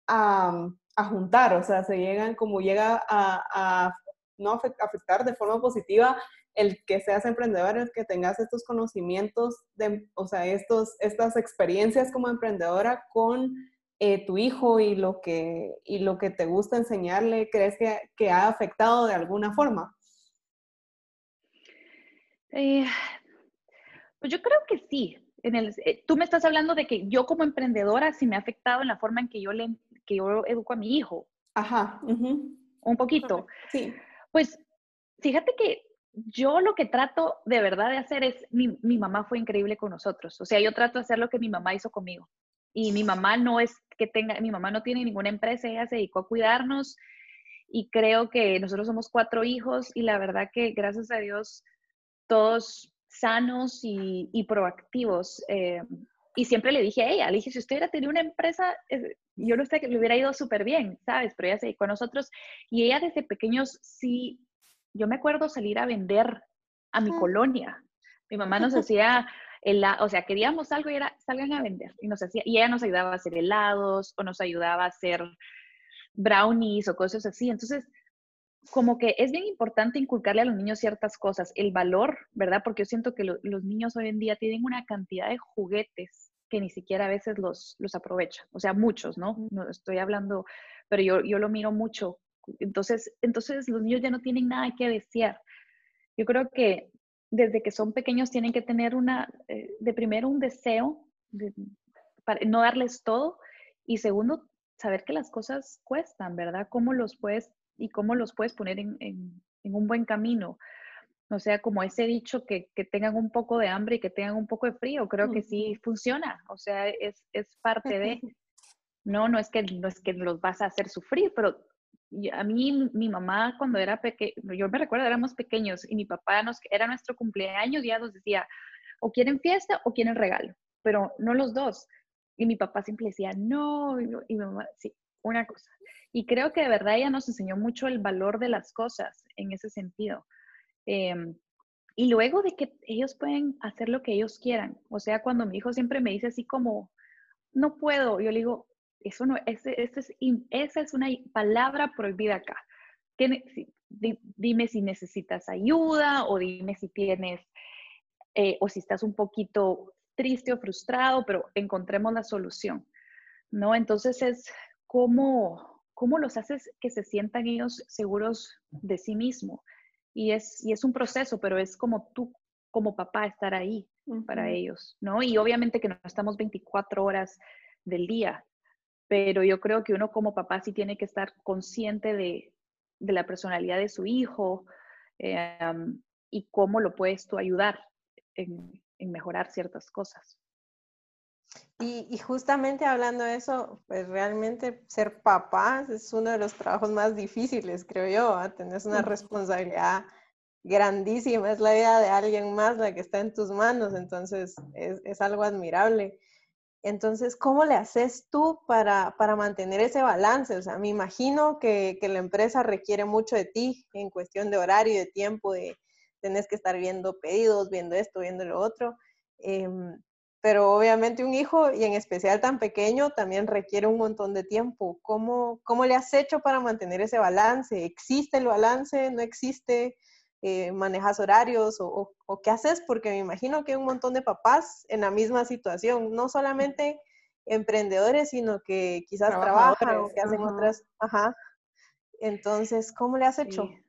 a, 0.08 0.68
a 0.96 1.04
juntar? 1.06 1.54
O 1.54 1.62
sea, 1.64 1.84
se 1.84 1.98
llegan 1.98 2.34
como 2.36 2.60
llega 2.60 3.02
a, 3.08 3.42
a 3.88 3.96
no 4.38 4.52
afectar 4.52 5.24
de 5.24 5.34
forma 5.34 5.60
positiva 5.60 6.16
el 6.54 6.84
que 6.86 7.00
seas 7.00 7.24
emprendedor, 7.24 7.76
el 7.76 7.90
que 7.92 8.04
tengas 8.04 8.38
estos 8.38 8.64
conocimientos, 8.64 9.56
de, 9.74 10.08
o 10.14 10.26
sea, 10.26 10.46
estos, 10.46 10.94
estas 11.00 11.36
experiencias 11.36 12.12
como 12.12 12.28
emprendedora 12.28 13.04
con 13.12 13.54
eh, 13.98 14.24
tu 14.26 14.38
hijo 14.38 14.80
y 14.80 14.94
lo, 14.94 15.20
que, 15.20 15.74
y 15.84 15.98
lo 15.98 16.18
que 16.18 16.30
te 16.30 16.46
gusta 16.46 16.76
enseñarle, 16.76 17.48
¿crees 17.50 17.76
que, 17.78 17.98
que 18.16 18.30
ha 18.30 18.48
afectado 18.48 19.06
de 19.06 19.14
alguna 19.14 19.52
forma? 19.54 19.94
Eh, 22.52 22.86
pues 24.20 24.32
yo 24.32 24.40
creo 24.40 24.58
que 24.68 24.78
sí. 24.88 25.18
En 25.42 25.56
el, 25.56 25.74
eh, 25.84 26.04
tú 26.06 26.16
me 26.16 26.24
estás 26.24 26.44
hablando 26.44 26.74
de 26.74 26.86
que 26.86 27.08
yo 27.08 27.26
como 27.26 27.42
emprendedora 27.42 28.12
sí 28.12 28.26
me 28.26 28.36
ha 28.36 28.38
afectado 28.38 28.80
en 28.82 28.88
la 28.88 28.96
forma 28.96 29.20
en 29.20 29.28
que 29.28 29.42
yo, 29.42 29.52
le, 29.52 29.68
que 30.06 30.16
yo 30.16 30.46
educo 30.46 30.72
a 30.72 30.76
mi 30.76 30.96
hijo. 30.96 31.26
Ajá. 31.54 32.00
Un 32.02 32.96
poquito. 32.96 33.46
Sí. 33.70 33.92
Pues 34.34 34.58
fíjate 35.20 35.54
que 35.56 35.82
yo 36.12 36.60
lo 36.60 36.74
que 36.74 36.86
trato 36.86 37.36
de 37.44 37.60
verdad 37.60 37.90
de 37.90 37.98
hacer 37.98 38.24
es, 38.24 38.44
mi, 38.50 38.76
mi, 38.82 38.98
mamá 38.98 39.22
fue 39.22 39.38
increíble 39.38 39.76
con 39.76 39.90
nosotros, 39.90 40.40
o 40.40 40.44
sea, 40.44 40.58
yo 40.58 40.72
trato 40.72 40.98
de 40.98 41.04
hacer 41.04 41.20
lo 41.20 41.28
que 41.28 41.38
mi 41.38 41.48
mamá 41.48 41.72
hizo 41.72 41.88
conmigo. 41.90 42.28
Y 42.72 42.90
mi 42.90 43.04
mamá 43.04 43.36
no 43.36 43.60
es 43.60 43.76
que 43.96 44.08
tenga, 44.08 44.40
mi 44.40 44.50
mamá 44.50 44.72
no 44.72 44.82
tiene 44.82 45.04
ninguna 45.04 45.28
empresa, 45.28 45.68
ella 45.68 45.86
se 45.86 45.94
dedicó 45.94 46.18
a 46.18 46.26
cuidarnos 46.26 46.96
y 47.68 47.90
creo 47.90 48.28
que 48.28 48.58
nosotros 48.58 48.88
somos 48.88 49.08
cuatro 49.08 49.44
hijos 49.44 49.92
y 49.94 50.02
la 50.02 50.18
verdad 50.18 50.50
que 50.52 50.72
gracias 50.72 51.12
a 51.12 51.18
Dios 51.18 51.62
todos 52.26 52.92
sanos 53.06 53.84
y, 53.84 54.30
y 54.32 54.48
proactivos. 54.48 55.44
Eh, 55.46 55.80
y 56.36 56.46
siempre 56.46 56.72
le 56.72 56.82
dije 56.82 57.02
a 57.02 57.10
ella, 57.10 57.30
le 57.30 57.36
dije, 57.36 57.50
si 57.50 57.58
usted 57.58 57.76
hubiera 57.76 57.90
tenido 57.90 58.10
una 58.10 58.20
empresa, 58.20 58.76
yo 59.36 59.56
no 59.56 59.64
sé, 59.66 59.80
que 59.80 59.88
le 59.88 59.98
hubiera 59.98 60.16
ido 60.16 60.32
súper 60.32 60.64
bien, 60.64 60.98
¿sabes? 61.06 61.34
Pero 61.36 61.48
ella 61.48 61.58
se 61.58 61.66
dedicó 61.66 61.84
a 61.84 61.88
nosotros 61.88 62.30
y 62.70 62.84
ella 62.84 63.00
desde 63.00 63.22
pequeños 63.22 63.78
sí 63.82 64.40
yo 64.94 65.08
me 65.08 65.16
acuerdo 65.16 65.48
salir 65.48 65.78
a 65.78 65.86
vender 65.86 66.42
a 66.92 67.00
mi 67.00 67.10
colonia. 67.10 67.84
Mi 68.30 68.36
mamá 68.36 68.60
nos 68.60 68.74
hacía, 68.76 69.26
o 70.00 70.08
sea, 70.08 70.22
queríamos 70.22 70.72
algo 70.72 70.88
y 70.88 70.94
era, 70.94 71.14
salgan 71.18 71.52
a 71.52 71.62
vender. 71.62 71.94
Y, 72.00 72.08
nos 72.08 72.22
hacía, 72.22 72.42
y 72.44 72.56
ella 72.56 72.68
nos 72.68 72.82
ayudaba 72.82 73.12
a 73.12 73.16
hacer 73.16 73.36
helados 73.36 74.14
o 74.16 74.22
nos 74.22 74.40
ayudaba 74.40 74.84
a 74.84 74.88
hacer 74.88 75.22
brownies 76.14 76.88
o 76.88 76.96
cosas 76.96 77.26
así. 77.26 77.50
Entonces, 77.50 77.86
como 78.70 78.98
que 78.98 79.14
es 79.18 79.30
bien 79.30 79.44
importante 79.44 79.98
inculcarle 79.98 80.42
a 80.42 80.44
los 80.44 80.56
niños 80.56 80.78
ciertas 80.78 81.18
cosas, 81.18 81.52
el 81.54 81.72
valor, 81.72 82.18
¿verdad? 82.32 82.62
Porque 82.64 82.82
yo 82.82 82.86
siento 82.86 83.14
que 83.14 83.24
los 83.24 83.64
niños 83.64 83.96
hoy 83.96 84.08
en 84.08 84.18
día 84.18 84.36
tienen 84.36 84.64
una 84.64 84.84
cantidad 84.84 85.28
de 85.28 85.38
juguetes 85.38 86.32
que 86.48 86.60
ni 86.60 86.70
siquiera 86.70 87.06
a 87.06 87.08
veces 87.08 87.38
los, 87.38 87.76
los 87.78 87.94
aprovechan. 87.94 88.46
O 88.52 88.60
sea, 88.60 88.72
muchos, 88.72 89.18
¿no? 89.18 89.48
no 89.50 89.68
estoy 89.68 89.98
hablando, 89.98 90.44
pero 90.88 91.02
yo, 91.02 91.20
yo 91.22 91.38
lo 91.38 91.48
miro 91.48 91.72
mucho 91.72 92.18
entonces, 92.60 93.12
entonces 93.22 93.68
los 93.68 93.82
niños 93.82 94.02
ya 94.02 94.10
no 94.10 94.20
tienen 94.20 94.48
nada 94.48 94.74
que 94.76 94.88
desear. 94.88 95.40
Yo 96.16 96.24
creo 96.24 96.48
que 96.50 96.90
desde 97.30 97.62
que 97.62 97.70
son 97.70 97.92
pequeños 97.92 98.30
tienen 98.30 98.52
que 98.52 98.62
tener 98.62 98.94
una, 98.94 99.28
eh, 99.48 99.74
de 99.80 99.92
primero 99.92 100.28
un 100.28 100.38
deseo, 100.38 101.04
para 102.24 102.40
no 102.46 102.60
darles 102.60 103.02
todo, 103.02 103.38
y 103.86 103.98
segundo, 103.98 104.48
saber 104.76 105.04
que 105.04 105.12
las 105.12 105.30
cosas 105.30 105.80
cuestan, 105.84 106.36
¿verdad? 106.36 106.68
Cómo 106.70 106.92
los 106.92 107.16
puedes 107.16 107.50
y 107.76 107.88
cómo 107.88 108.14
los 108.14 108.34
puedes 108.34 108.54
poner 108.54 108.78
en, 108.78 108.96
en, 109.00 109.42
un 109.64 109.86
buen 109.86 110.04
camino. 110.04 110.58
O 111.30 111.38
sea, 111.38 111.60
como 111.60 111.82
ese 111.82 112.06
dicho 112.06 112.44
que, 112.44 112.68
que, 112.74 112.84
tengan 112.84 113.16
un 113.16 113.30
poco 113.30 113.58
de 113.58 113.68
hambre 113.68 113.96
y 113.96 114.00
que 114.00 114.10
tengan 114.10 114.36
un 114.36 114.46
poco 114.46 114.66
de 114.66 114.74
frío, 114.74 115.08
creo 115.08 115.32
que 115.32 115.42
sí 115.42 115.74
funciona. 115.82 116.42
O 116.48 116.56
sea, 116.56 116.88
es, 116.88 117.24
es 117.32 117.56
parte 117.62 117.98
de, 117.98 118.20
no, 119.04 119.28
no 119.28 119.38
es 119.38 119.50
que 119.50 119.62
no 119.62 119.88
es 119.88 120.00
que 120.00 120.12
los 120.12 120.40
vas 120.40 120.60
a 120.60 120.66
hacer 120.66 120.88
sufrir, 120.88 121.32
pero 121.34 121.56
a 122.32 122.44
mí, 122.44 122.90
mi 122.92 123.08
mamá 123.08 123.54
cuando 123.58 123.78
era 123.78 124.00
pequeña, 124.00 124.34
yo 124.56 124.68
me 124.68 124.78
recuerdo, 124.78 125.06
éramos 125.06 125.34
pequeños 125.34 125.88
y 125.88 125.96
mi 125.96 126.04
papá 126.04 126.42
nos, 126.42 126.58
era 126.70 126.86
nuestro 126.86 127.16
cumpleaños 127.16 127.84
y 127.84 127.88
ya 127.88 127.98
nos 127.98 128.12
decía, 128.12 128.46
o 129.00 129.10
quieren 129.10 129.40
fiesta 129.40 129.80
o 129.84 129.92
quieren 129.92 130.14
regalo, 130.14 130.54
pero 130.82 131.12
no 131.18 131.34
los 131.34 131.54
dos. 131.54 131.86
Y 132.36 132.46
mi 132.46 132.56
papá 132.56 132.82
siempre 132.82 133.06
decía, 133.06 133.30
no, 133.36 134.00
y, 134.00 134.06
mi 134.06 134.36
mamá, 134.36 134.66
sí, 134.78 134.92
una 135.24 135.46
cosa. 135.46 135.70
Y 136.12 136.26
creo 136.26 136.52
que 136.52 136.62
de 136.62 136.68
verdad 136.68 136.96
ella 136.96 137.10
nos 137.10 137.28
enseñó 137.28 137.56
mucho 137.56 137.88
el 137.88 137.98
valor 137.98 138.38
de 138.38 138.48
las 138.48 138.72
cosas 138.72 139.24
en 139.36 139.52
ese 139.52 139.68
sentido. 139.68 140.24
Em, 140.86 141.36
y 141.96 142.08
luego 142.08 142.42
de 142.42 142.54
que 142.54 142.72
ellos 142.82 143.16
pueden 143.16 143.56
hacer 143.60 143.88
lo 143.88 144.02
que 144.02 144.12
ellos 144.12 144.38
quieran. 144.38 144.78
O 144.88 145.00
sea, 145.00 145.22
cuando 145.22 145.46
mi 145.46 145.58
hijo 145.58 145.72
siempre 145.72 146.00
me 146.00 146.10
dice 146.10 146.28
así 146.28 146.44
como, 146.44 146.92
no 147.52 147.76
puedo, 147.76 148.20
yo 148.20 148.30
le 148.30 148.38
digo, 148.38 148.66
eso 149.00 149.26
no, 149.26 149.36
ese, 149.46 149.80
ese 149.80 150.00
es, 150.00 150.12
esa 150.50 150.80
es 150.80 150.94
una 150.94 151.08
palabra 151.32 151.92
prohibida 151.96 152.36
acá. 152.36 152.56
dime 153.88 154.68
si 154.68 154.82
necesitas 154.82 155.48
ayuda 155.48 156.26
o 156.26 156.38
dime 156.38 156.74
si 156.74 156.88
tienes, 156.88 157.40
eh, 158.34 158.56
o 158.60 158.68
si 158.68 158.80
estás 158.80 159.02
un 159.02 159.14
poquito 159.14 159.94
triste 160.16 160.52
o 160.52 160.58
frustrado, 160.58 161.24
pero 161.26 161.50
encontremos 161.54 162.12
la 162.12 162.24
solución, 162.24 162.86
¿no? 163.50 163.74
Entonces 163.74 164.22
es 164.22 164.50
cómo, 164.94 165.82
cómo 165.92 166.20
los 166.20 166.36
haces 166.36 166.70
que 166.80 166.88
se 166.88 167.02
sientan 167.02 167.48
ellos 167.48 167.82
seguros 167.88 168.60
de 168.70 168.96
sí 168.96 169.16
mismos. 169.16 169.58
Y 170.14 170.30
es, 170.30 170.64
y 170.64 170.70
es 170.70 170.84
un 170.84 170.92
proceso, 170.92 171.40
pero 171.40 171.58
es 171.58 171.76
como 171.76 172.12
tú, 172.14 172.32
como 172.70 172.94
papá, 172.94 173.26
estar 173.26 173.54
ahí 173.54 173.88
para 174.24 174.48
ellos, 174.50 174.96
¿no? 175.00 175.20
Y 175.20 175.36
obviamente 175.36 175.80
que 175.80 175.88
no 175.88 175.98
estamos 176.04 176.36
24 176.36 177.02
horas 177.02 177.40
del 177.84 178.06
día, 178.06 178.44
pero 179.08 179.42
yo 179.42 179.58
creo 179.58 179.82
que 179.82 179.94
uno 179.94 180.12
como 180.12 180.32
papá 180.32 180.60
sí 180.60 180.72
tiene 180.72 180.96
que 180.96 181.06
estar 181.06 181.34
consciente 181.42 182.14
de, 182.14 182.52
la 183.00 183.26
personalidad 183.26 183.78
de 183.78 183.88
su 183.88 184.06
hijo 184.06 184.64
em, 185.18 186.00
y 186.30 186.46
cómo 186.52 186.78
lo 186.78 186.94
puedes 186.94 187.26
tú 187.26 187.36
ayudar 187.36 187.80
en, 188.36 188.80
mejorar 189.00 189.50
ciertas 189.50 189.90
cosas. 189.90 190.38
Y, 191.80 192.16
justamente 192.18 192.84
hablando 192.84 193.24
de 193.24 193.34
eso, 193.34 193.82
pues 193.86 194.08
realmente 194.08 194.84
ser 194.88 195.20
papás 195.22 195.88
es 195.90 196.12
uno 196.12 196.30
de 196.30 196.38
los 196.38 196.54
trabajos 196.54 196.90
más 196.90 197.14
difíciles, 197.16 197.84
creo 197.84 198.08
yo. 198.08 198.52
Tener 198.54 198.80
una 198.86 199.02
responsabilidad 199.02 200.04
grandísima, 200.62 201.52
es 201.52 201.60
la 201.60 201.74
vida 201.74 202.00
de 202.00 202.08
alguien 202.08 202.54
más 202.54 202.78
la 202.78 202.94
que 202.94 203.00
está 203.00 203.20
en 203.20 203.34
tus 203.34 203.50
manos, 203.50 203.92
entonces 203.94 204.54
es, 204.74 205.20
algo 205.20 205.42
admirable. 205.42 206.18
Entonces, 206.82 207.36
¿cómo 207.36 207.64
le 207.64 207.74
haces 207.74 208.28
tú 208.30 208.60
para, 208.66 209.14
mantener 209.36 209.80
ese 209.80 210.02
balance? 210.02 210.56
O 210.56 210.62
sea, 210.62 210.78
me 210.78 210.88
imagino 210.88 211.58
que, 211.58 211.98
que, 212.00 212.08
la 212.08 212.18
empresa 212.18 212.62
requiere 212.62 213.04
mucho 213.04 213.36
de 213.36 213.46
ti 213.46 213.86
en 213.92 214.10
cuestión 214.10 214.50
de 214.50 214.58
horario 214.58 214.94
y 214.94 214.98
de 214.98 215.06
tiempo, 215.06 215.52
de 215.52 215.76
tenés 216.20 216.48
que 216.48 216.54
estar 216.54 216.78
viendo 216.78 217.20
pedidos, 217.20 217.68
viendo 217.68 217.94
esto, 217.94 218.20
viendo 218.20 218.44
lo 218.46 218.58
otro. 218.58 218.96
Em, 219.38 219.98
pero 220.44 220.72
obviamente 220.72 221.24
un 221.24 221.32
hijo, 221.32 221.72
y 221.72 221.84
en 221.84 221.94
especial 221.94 222.38
tan 222.38 222.58
pequeño, 222.58 223.08
también 223.08 223.46
requiere 223.46 223.86
un 223.86 223.96
montón 223.96 224.34
de 224.34 224.44
tiempo. 224.44 224.98
¿Cómo, 225.00 225.62
cómo 225.64 225.86
le 225.86 225.94
has 225.94 226.12
hecho 226.12 226.40
para 226.40 226.60
mantener 226.60 227.00
ese 227.00 227.18
balance? 227.18 227.86
¿Existe 227.86 228.36
el 228.36 228.46
balance? 228.46 229.10
¿No 229.10 229.22
existe? 229.22 229.96
Eh, 230.42 230.70
¿Manejas 230.72 231.18
horarios? 231.18 231.80
O, 231.80 232.12
o, 232.26 232.42
qué 232.42 232.50
haces? 232.50 232.82
Porque 232.86 233.08
me 233.08 233.20
imagino 233.20 233.64
que 233.64 233.72
hay 233.72 233.78
un 233.78 233.86
montón 233.86 234.12
de 234.12 234.20
papás 234.20 234.84
en 234.90 235.00
la 235.00 235.10
misma 235.10 235.46
situación, 235.46 236.12
no 236.12 236.28
solamente 236.28 237.00
emprendedores, 237.46 238.28
sino 238.28 238.60
que 238.66 239.06
quizás 239.08 239.30
trabajan 239.30 239.96
o 239.96 240.10
que 240.10 240.20
hacen 240.20 240.42
otras. 240.42 240.84
Ajá. 240.98 241.34
Entonces, 242.20 242.92
¿cómo 242.92 243.16
le 243.16 243.24
has 243.24 243.38
hecho? 243.38 243.62
Sí, 243.62 243.83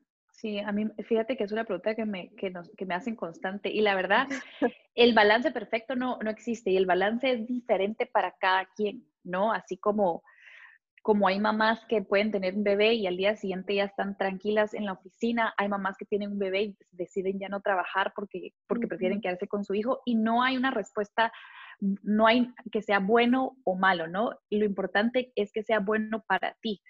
a 0.66 0.72
mí, 0.72 0.88
fíjate 1.08 1.38
que 1.38 1.44
es 1.44 1.52
una 1.52 1.64
pregunta 1.64 1.96
que 1.96 2.06
me, 2.06 2.30
que 2.36 2.50
nos, 2.50 2.70
que 2.78 2.86
me 2.86 2.96
hacen 2.96 3.16
constante 3.16 3.70
y 3.70 3.82
la 3.82 3.96
verdad, 3.96 4.28
el 4.96 5.14
balance 5.14 5.52
perfecto 5.52 5.96
no, 5.96 6.20
no 6.22 6.30
existe 6.30 6.72
y 6.72 6.78
el 6.78 6.86
balance 6.86 7.32
es 7.32 7.48
diferente 7.48 8.06
para 8.06 8.32
cada 8.40 8.66
quien, 8.76 9.08
¿no? 9.24 9.52
Así 9.52 9.78
como, 9.78 10.24
como 11.02 11.28
hay 11.28 11.40
mamás 11.40 11.86
que 11.88 12.02
pueden 12.02 12.32
tener 12.32 12.56
un 12.56 12.64
bebé 12.64 12.94
y 12.94 13.08
al 13.08 13.18
día 13.18 13.36
siguiente 13.36 13.76
ya 13.76 13.86
están 13.86 14.18
tranquilas 14.18 14.74
en 14.74 14.86
la 14.86 14.94
oficina, 14.94 15.54
hay 15.58 15.70
mamás 15.70 15.98
que 15.98 16.06
tienen 16.06 16.32
un 16.32 16.40
bebé 16.40 16.62
y 16.64 16.78
deciden 16.92 17.40
ya 17.40 17.50
no 17.50 17.62
trabajar 17.62 18.12
porque, 18.16 18.54
porque 18.68 18.88
prefieren 18.88 19.22
quedarse 19.22 19.48
con 19.48 19.64
su 19.64 19.74
hijo 19.74 20.02
y 20.06 20.16
no 20.16 20.44
hay 20.44 20.58
una 20.58 20.72
respuesta, 20.72 21.32
no 21.80 22.28
hay 22.28 22.52
que 22.72 22.82
sea 22.82 23.00
bueno 23.00 23.58
o 23.64 23.76
malo, 23.76 24.08
¿no? 24.08 24.32
Lo 24.50 24.66
importante 24.66 25.32
es 25.36 25.52
que 25.52 25.64
sea 25.64 25.80
bueno 25.80 26.24
para 26.28 26.56
ti. 26.62 26.82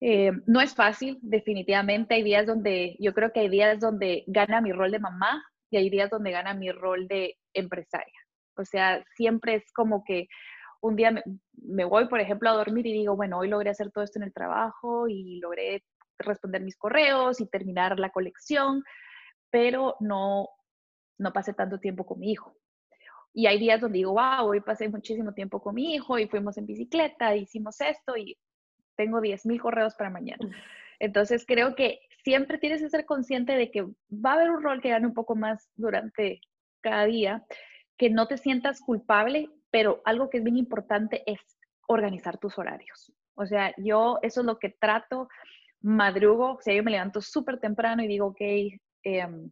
Eh, 0.00 0.32
no 0.46 0.60
es 0.60 0.74
fácil, 0.74 1.18
definitivamente. 1.22 2.14
Hay 2.14 2.22
días 2.22 2.46
donde, 2.46 2.96
yo 2.98 3.14
creo 3.14 3.32
que 3.32 3.40
hay 3.40 3.48
días 3.48 3.80
donde 3.80 4.24
gana 4.26 4.60
mi 4.60 4.72
rol 4.72 4.90
de 4.90 4.98
mamá 4.98 5.42
y 5.70 5.78
hay 5.78 5.90
días 5.90 6.10
donde 6.10 6.30
gana 6.30 6.54
mi 6.54 6.70
rol 6.70 7.08
de 7.08 7.36
empresaria. 7.54 8.20
O 8.56 8.64
sea, 8.64 9.04
siempre 9.16 9.54
es 9.56 9.72
como 9.72 10.04
que 10.04 10.28
un 10.80 10.96
día 10.96 11.22
me, 11.54 11.84
voy, 11.84 12.08
por 12.08 12.20
ejemplo, 12.20 12.50
a 12.50 12.54
dormir 12.54 12.86
y 12.86 12.92
digo, 12.92 13.16
bueno, 13.16 13.38
hoy 13.38 13.48
logré 13.48 13.70
hacer 13.70 13.90
todo 13.90 14.04
esto 14.04 14.18
en 14.18 14.24
el 14.24 14.32
trabajo 14.32 15.08
y 15.08 15.40
logré 15.40 15.82
responder 16.18 16.62
mis 16.62 16.76
correos 16.76 17.40
y 17.40 17.46
terminar 17.46 17.98
la 17.98 18.10
colección, 18.10 18.82
pero 19.50 19.96
no, 20.00 20.48
no 21.18 21.32
pasé 21.32 21.54
tanto 21.54 21.78
tiempo 21.78 22.06
con 22.06 22.20
mi 22.20 22.32
hijo. 22.32 22.56
Y 23.32 23.46
hay 23.46 23.58
días 23.58 23.80
donde 23.80 23.98
digo, 23.98 24.12
wow, 24.12 24.48
hoy 24.48 24.60
pasé 24.60 24.88
muchísimo 24.88 25.32
tiempo 25.32 25.60
con 25.60 25.74
mi 25.74 25.94
hijo 25.94 26.18
y 26.18 26.28
fuimos 26.28 26.56
en 26.56 26.66
bicicleta, 26.66 27.36
hicimos 27.36 27.80
esto 27.80 28.16
y 28.16 28.38
tengo 28.96 29.20
10.000 29.20 29.60
correos 29.60 29.94
para 29.94 30.10
mañana. 30.10 30.48
Entonces 30.98 31.44
creo 31.46 31.74
que 31.74 32.00
siempre 32.24 32.58
tienes 32.58 32.82
que 32.82 32.88
ser 32.88 33.04
consciente 33.04 33.52
de 33.52 33.70
que 33.70 33.82
va 33.82 34.32
a 34.32 34.34
haber 34.34 34.50
un 34.50 34.62
rol 34.62 34.80
que 34.80 34.88
gane 34.88 35.06
un 35.06 35.14
poco 35.14 35.36
más 35.36 35.70
durante 35.76 36.40
cada 36.80 37.04
día, 37.04 37.44
que 37.96 38.10
no 38.10 38.26
te 38.26 38.38
sientas 38.38 38.80
culpable, 38.80 39.48
pero 39.70 40.02
algo 40.04 40.30
que 40.30 40.38
es 40.38 40.44
bien 40.44 40.56
importante 40.56 41.22
es 41.26 41.40
organizar 41.86 42.38
tus 42.38 42.58
horarios. 42.58 43.12
O 43.34 43.46
sea, 43.46 43.74
yo 43.76 44.18
eso 44.22 44.40
es 44.40 44.46
lo 44.46 44.58
que 44.58 44.70
trato, 44.70 45.28
madrugo, 45.82 46.54
o 46.54 46.60
sea, 46.60 46.74
yo 46.74 46.82
me 46.82 46.90
levanto 46.90 47.20
súper 47.20 47.60
temprano 47.60 48.02
y 48.02 48.08
digo, 48.08 48.26
ok, 48.26 48.40
em, 49.02 49.50